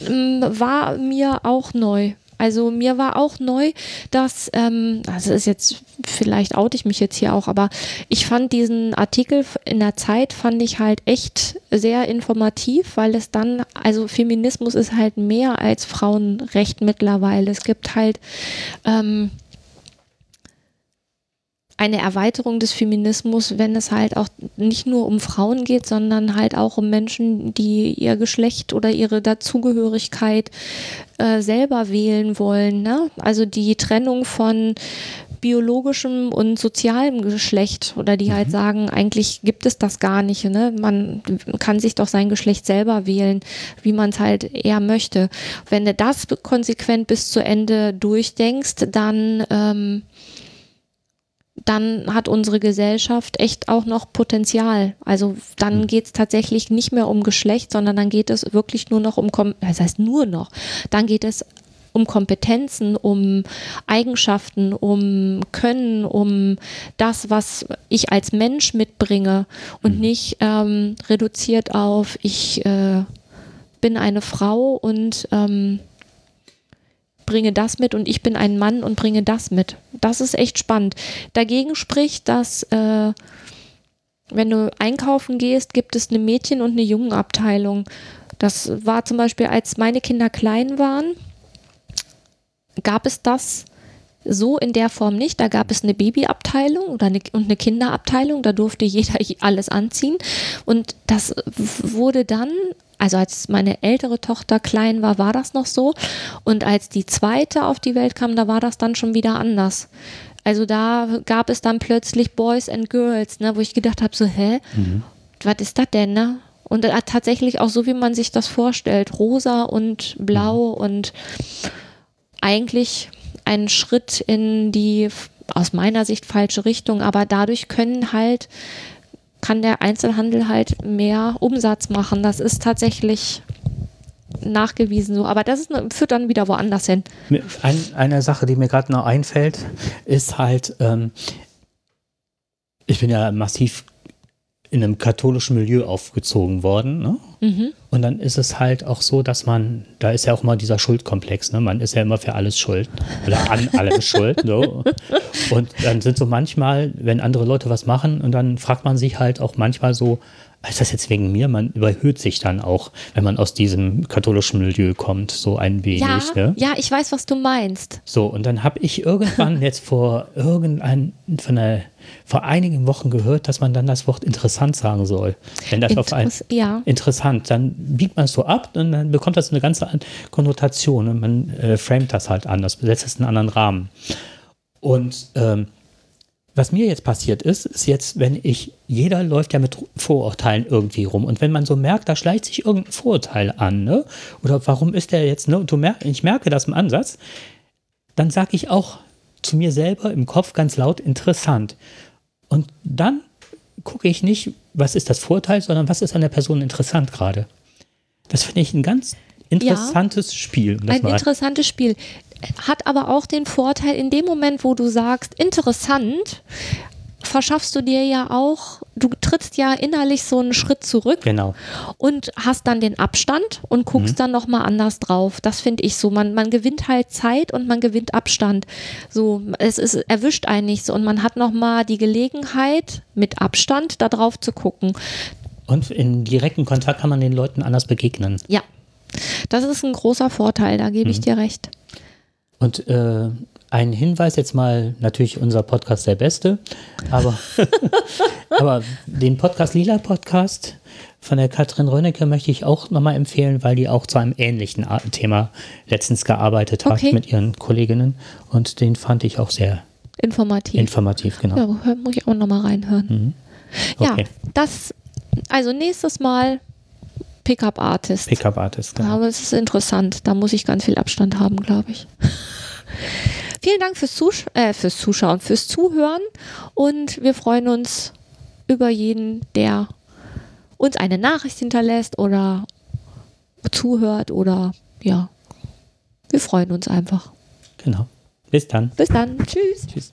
[0.00, 2.12] War mir auch neu.
[2.38, 3.72] Also mir war auch neu,
[4.12, 7.68] dass, ähm, also ist jetzt, vielleicht oute ich mich jetzt hier auch, aber
[8.08, 13.32] ich fand diesen Artikel in der Zeit, fand ich halt echt sehr informativ, weil es
[13.32, 17.50] dann, also Feminismus ist halt mehr als Frauenrecht mittlerweile.
[17.50, 18.20] Es gibt halt,
[18.84, 19.32] ähm,
[21.78, 24.26] eine Erweiterung des Feminismus, wenn es halt auch
[24.56, 29.22] nicht nur um Frauen geht, sondern halt auch um Menschen, die ihr Geschlecht oder ihre
[29.22, 30.50] Dazugehörigkeit
[31.18, 32.82] äh, selber wählen wollen.
[32.82, 33.10] Ne?
[33.18, 34.74] Also die Trennung von
[35.40, 40.44] biologischem und sozialem Geschlecht oder die halt sagen, eigentlich gibt es das gar nicht.
[40.46, 40.74] Ne?
[40.80, 41.22] Man
[41.60, 43.38] kann sich doch sein Geschlecht selber wählen,
[43.82, 45.28] wie man es halt eher möchte.
[45.70, 50.02] Wenn du das konsequent bis zu Ende durchdenkst, dann ähm,
[51.64, 54.94] dann hat unsere Gesellschaft echt auch noch Potenzial.
[55.04, 59.00] Also dann geht es tatsächlich nicht mehr um Geschlecht, sondern dann geht es wirklich nur
[59.00, 59.30] noch um,
[59.60, 60.50] das heißt nur noch,
[60.90, 61.44] dann geht es
[61.92, 63.42] um Kompetenzen, um
[63.86, 66.56] Eigenschaften, um Können, um
[66.96, 69.46] das, was ich als Mensch mitbringe
[69.82, 73.02] und nicht ähm, reduziert auf, ich äh,
[73.80, 75.80] bin eine Frau und ähm,
[77.28, 79.76] bringe das mit und ich bin ein Mann und bringe das mit.
[79.92, 80.94] Das ist echt spannend.
[81.34, 83.12] Dagegen spricht, dass äh,
[84.30, 87.84] wenn du einkaufen gehst, gibt es eine Mädchen- und eine Jungenabteilung.
[88.38, 91.14] Das war zum Beispiel, als meine Kinder klein waren,
[92.82, 93.66] gab es das
[94.24, 95.38] so in der Form nicht.
[95.38, 98.42] Da gab es eine Babyabteilung oder eine, und eine Kinderabteilung.
[98.42, 100.16] Da durfte jeder alles anziehen.
[100.64, 101.34] Und das
[101.82, 102.50] wurde dann,
[102.98, 105.94] also als meine ältere Tochter klein war, war das noch so.
[106.44, 109.88] Und als die zweite auf die Welt kam, da war das dann schon wieder anders.
[110.44, 114.24] Also da gab es dann plötzlich Boys and Girls, ne, wo ich gedacht habe, so,
[114.24, 114.60] hä,
[115.42, 116.38] was ist das denn, ne?
[116.64, 121.12] Und tatsächlich auch so, wie man sich das vorstellt, rosa und blau und
[122.40, 123.08] eigentlich
[123.44, 125.08] ein Schritt in die
[125.54, 128.48] aus meiner Sicht falsche Richtung, aber dadurch können halt
[129.40, 132.22] kann der Einzelhandel halt mehr Umsatz machen.
[132.22, 133.42] Das ist tatsächlich
[134.42, 135.14] nachgewiesen.
[135.14, 135.26] So.
[135.26, 137.04] Aber das ist, führt dann wieder woanders hin.
[137.62, 139.58] Ein, eine Sache, die mir gerade noch einfällt,
[140.04, 141.12] ist halt, ähm,
[142.86, 143.84] ich bin ja massiv
[144.70, 146.98] in einem katholischen Milieu aufgezogen worden.
[146.98, 147.16] Ne?
[147.40, 147.72] Mhm.
[147.90, 150.78] Und dann ist es halt auch so, dass man, da ist ja auch mal dieser
[150.78, 151.60] Schuldkomplex, ne?
[151.60, 152.90] Man ist ja immer für alles schuld.
[153.26, 154.42] Oder an allem schuld.
[154.44, 154.84] So.
[155.50, 159.18] Und dann sind so manchmal, wenn andere Leute was machen, und dann fragt man sich
[159.18, 160.18] halt auch manchmal so,
[160.68, 161.48] ist das jetzt wegen mir?
[161.48, 166.00] Man überhöht sich dann auch, wenn man aus diesem katholischen Milieu kommt, so ein wenig.
[166.00, 166.54] Ja, ne?
[166.56, 168.00] ja, ich weiß, was du meinst.
[168.04, 171.82] So, und dann habe ich irgendwann jetzt vor irgendein, von der,
[172.24, 175.36] vor einigen Wochen gehört, dass man dann das Wort interessant sagen soll.
[175.70, 176.82] Wenn das auf ein, Interess- ja.
[176.84, 180.00] interessant, dann biegt man es so ab und dann bekommt das eine ganze an-
[180.30, 183.88] Konnotation und man äh, framet das halt anders, besetzt es in einen anderen Rahmen.
[184.80, 185.66] Und ähm,
[186.58, 191.04] was mir jetzt passiert ist, ist jetzt, wenn ich, jeder läuft ja mit Vorurteilen irgendwie
[191.04, 191.24] rum.
[191.24, 194.04] Und wenn man so merkt, da schleicht sich irgendein Vorurteil an, ne?
[194.42, 195.58] Oder warum ist der jetzt, ne?
[195.58, 197.16] Und du merk, ich merke das im Ansatz,
[198.16, 198.98] dann sage ich auch
[199.40, 201.76] zu mir selber im Kopf ganz laut interessant.
[202.48, 203.20] Und dann
[203.84, 207.46] gucke ich nicht, was ist das Vorteil, sondern was ist an der Person interessant gerade.
[208.28, 209.16] Das finde ich ein ganz
[209.50, 210.78] interessantes Spiel.
[210.80, 211.96] Um Ein mal interessantes Spiel.
[212.66, 216.42] Hat aber auch den Vorteil, in dem Moment, wo du sagst, interessant,
[217.20, 221.54] verschaffst du dir ja auch, du trittst ja innerlich so einen Schritt zurück genau.
[221.98, 224.16] und hast dann den Abstand und guckst Mhm.
[224.16, 225.40] dann nochmal anders drauf.
[225.40, 226.10] Das finde ich so.
[226.10, 228.66] Man, man gewinnt halt Zeit und man gewinnt Abstand.
[229.10, 234.00] So, es ist, erwischt einen nicht so und man hat nochmal die Gelegenheit, mit Abstand
[234.00, 234.92] da drauf zu gucken.
[235.66, 238.40] Und in direkten Kontakt kann man den Leuten anders begegnen.
[238.48, 238.62] Ja,
[239.50, 241.22] das ist ein großer Vorteil, da gebe ich Mhm.
[241.22, 241.68] dir recht.
[242.58, 243.28] Und äh,
[243.70, 246.58] ein Hinweis jetzt mal, natürlich unser Podcast der beste,
[247.10, 247.38] aber,
[248.58, 250.76] aber den Podcast Lila Podcast
[251.20, 254.86] von der Katrin Rönnecke möchte ich auch nochmal empfehlen, weil die auch zu einem ähnlichen
[255.12, 255.50] Thema
[255.86, 257.12] letztens gearbeitet hat Okay.
[257.12, 258.14] mit ihren Kolleginnen
[258.50, 259.82] und den fand ich auch sehr
[260.20, 260.74] Informativ.
[260.80, 261.56] informativ, genau.
[261.84, 263.34] ja, muss ich auch nochmal reinhören.
[264.00, 264.24] Ja, Okay.
[264.54, 264.94] das,
[265.48, 266.60] also nächstes Mal
[267.48, 268.28] Pickup Artist.
[268.28, 269.08] Pickup Artist, genau.
[269.14, 270.26] Aber es ist interessant.
[270.26, 272.06] Da muss ich ganz viel Abstand haben, glaube ich.
[273.62, 276.20] Vielen Dank fürs, Zusch äh, fürs Zuschauen, fürs Zuhören.
[276.74, 278.12] Und wir freuen uns
[278.66, 279.88] über jeden, der
[280.76, 282.66] uns eine Nachricht hinterlässt oder
[283.72, 284.72] zuhört oder
[285.02, 285.30] ja.
[286.28, 287.32] Wir freuen uns einfach.
[287.78, 288.08] genau.
[288.50, 288.90] Bis dann.
[288.90, 289.38] Bis dann.
[289.38, 289.86] Tschüss.
[289.86, 290.12] Tschüss.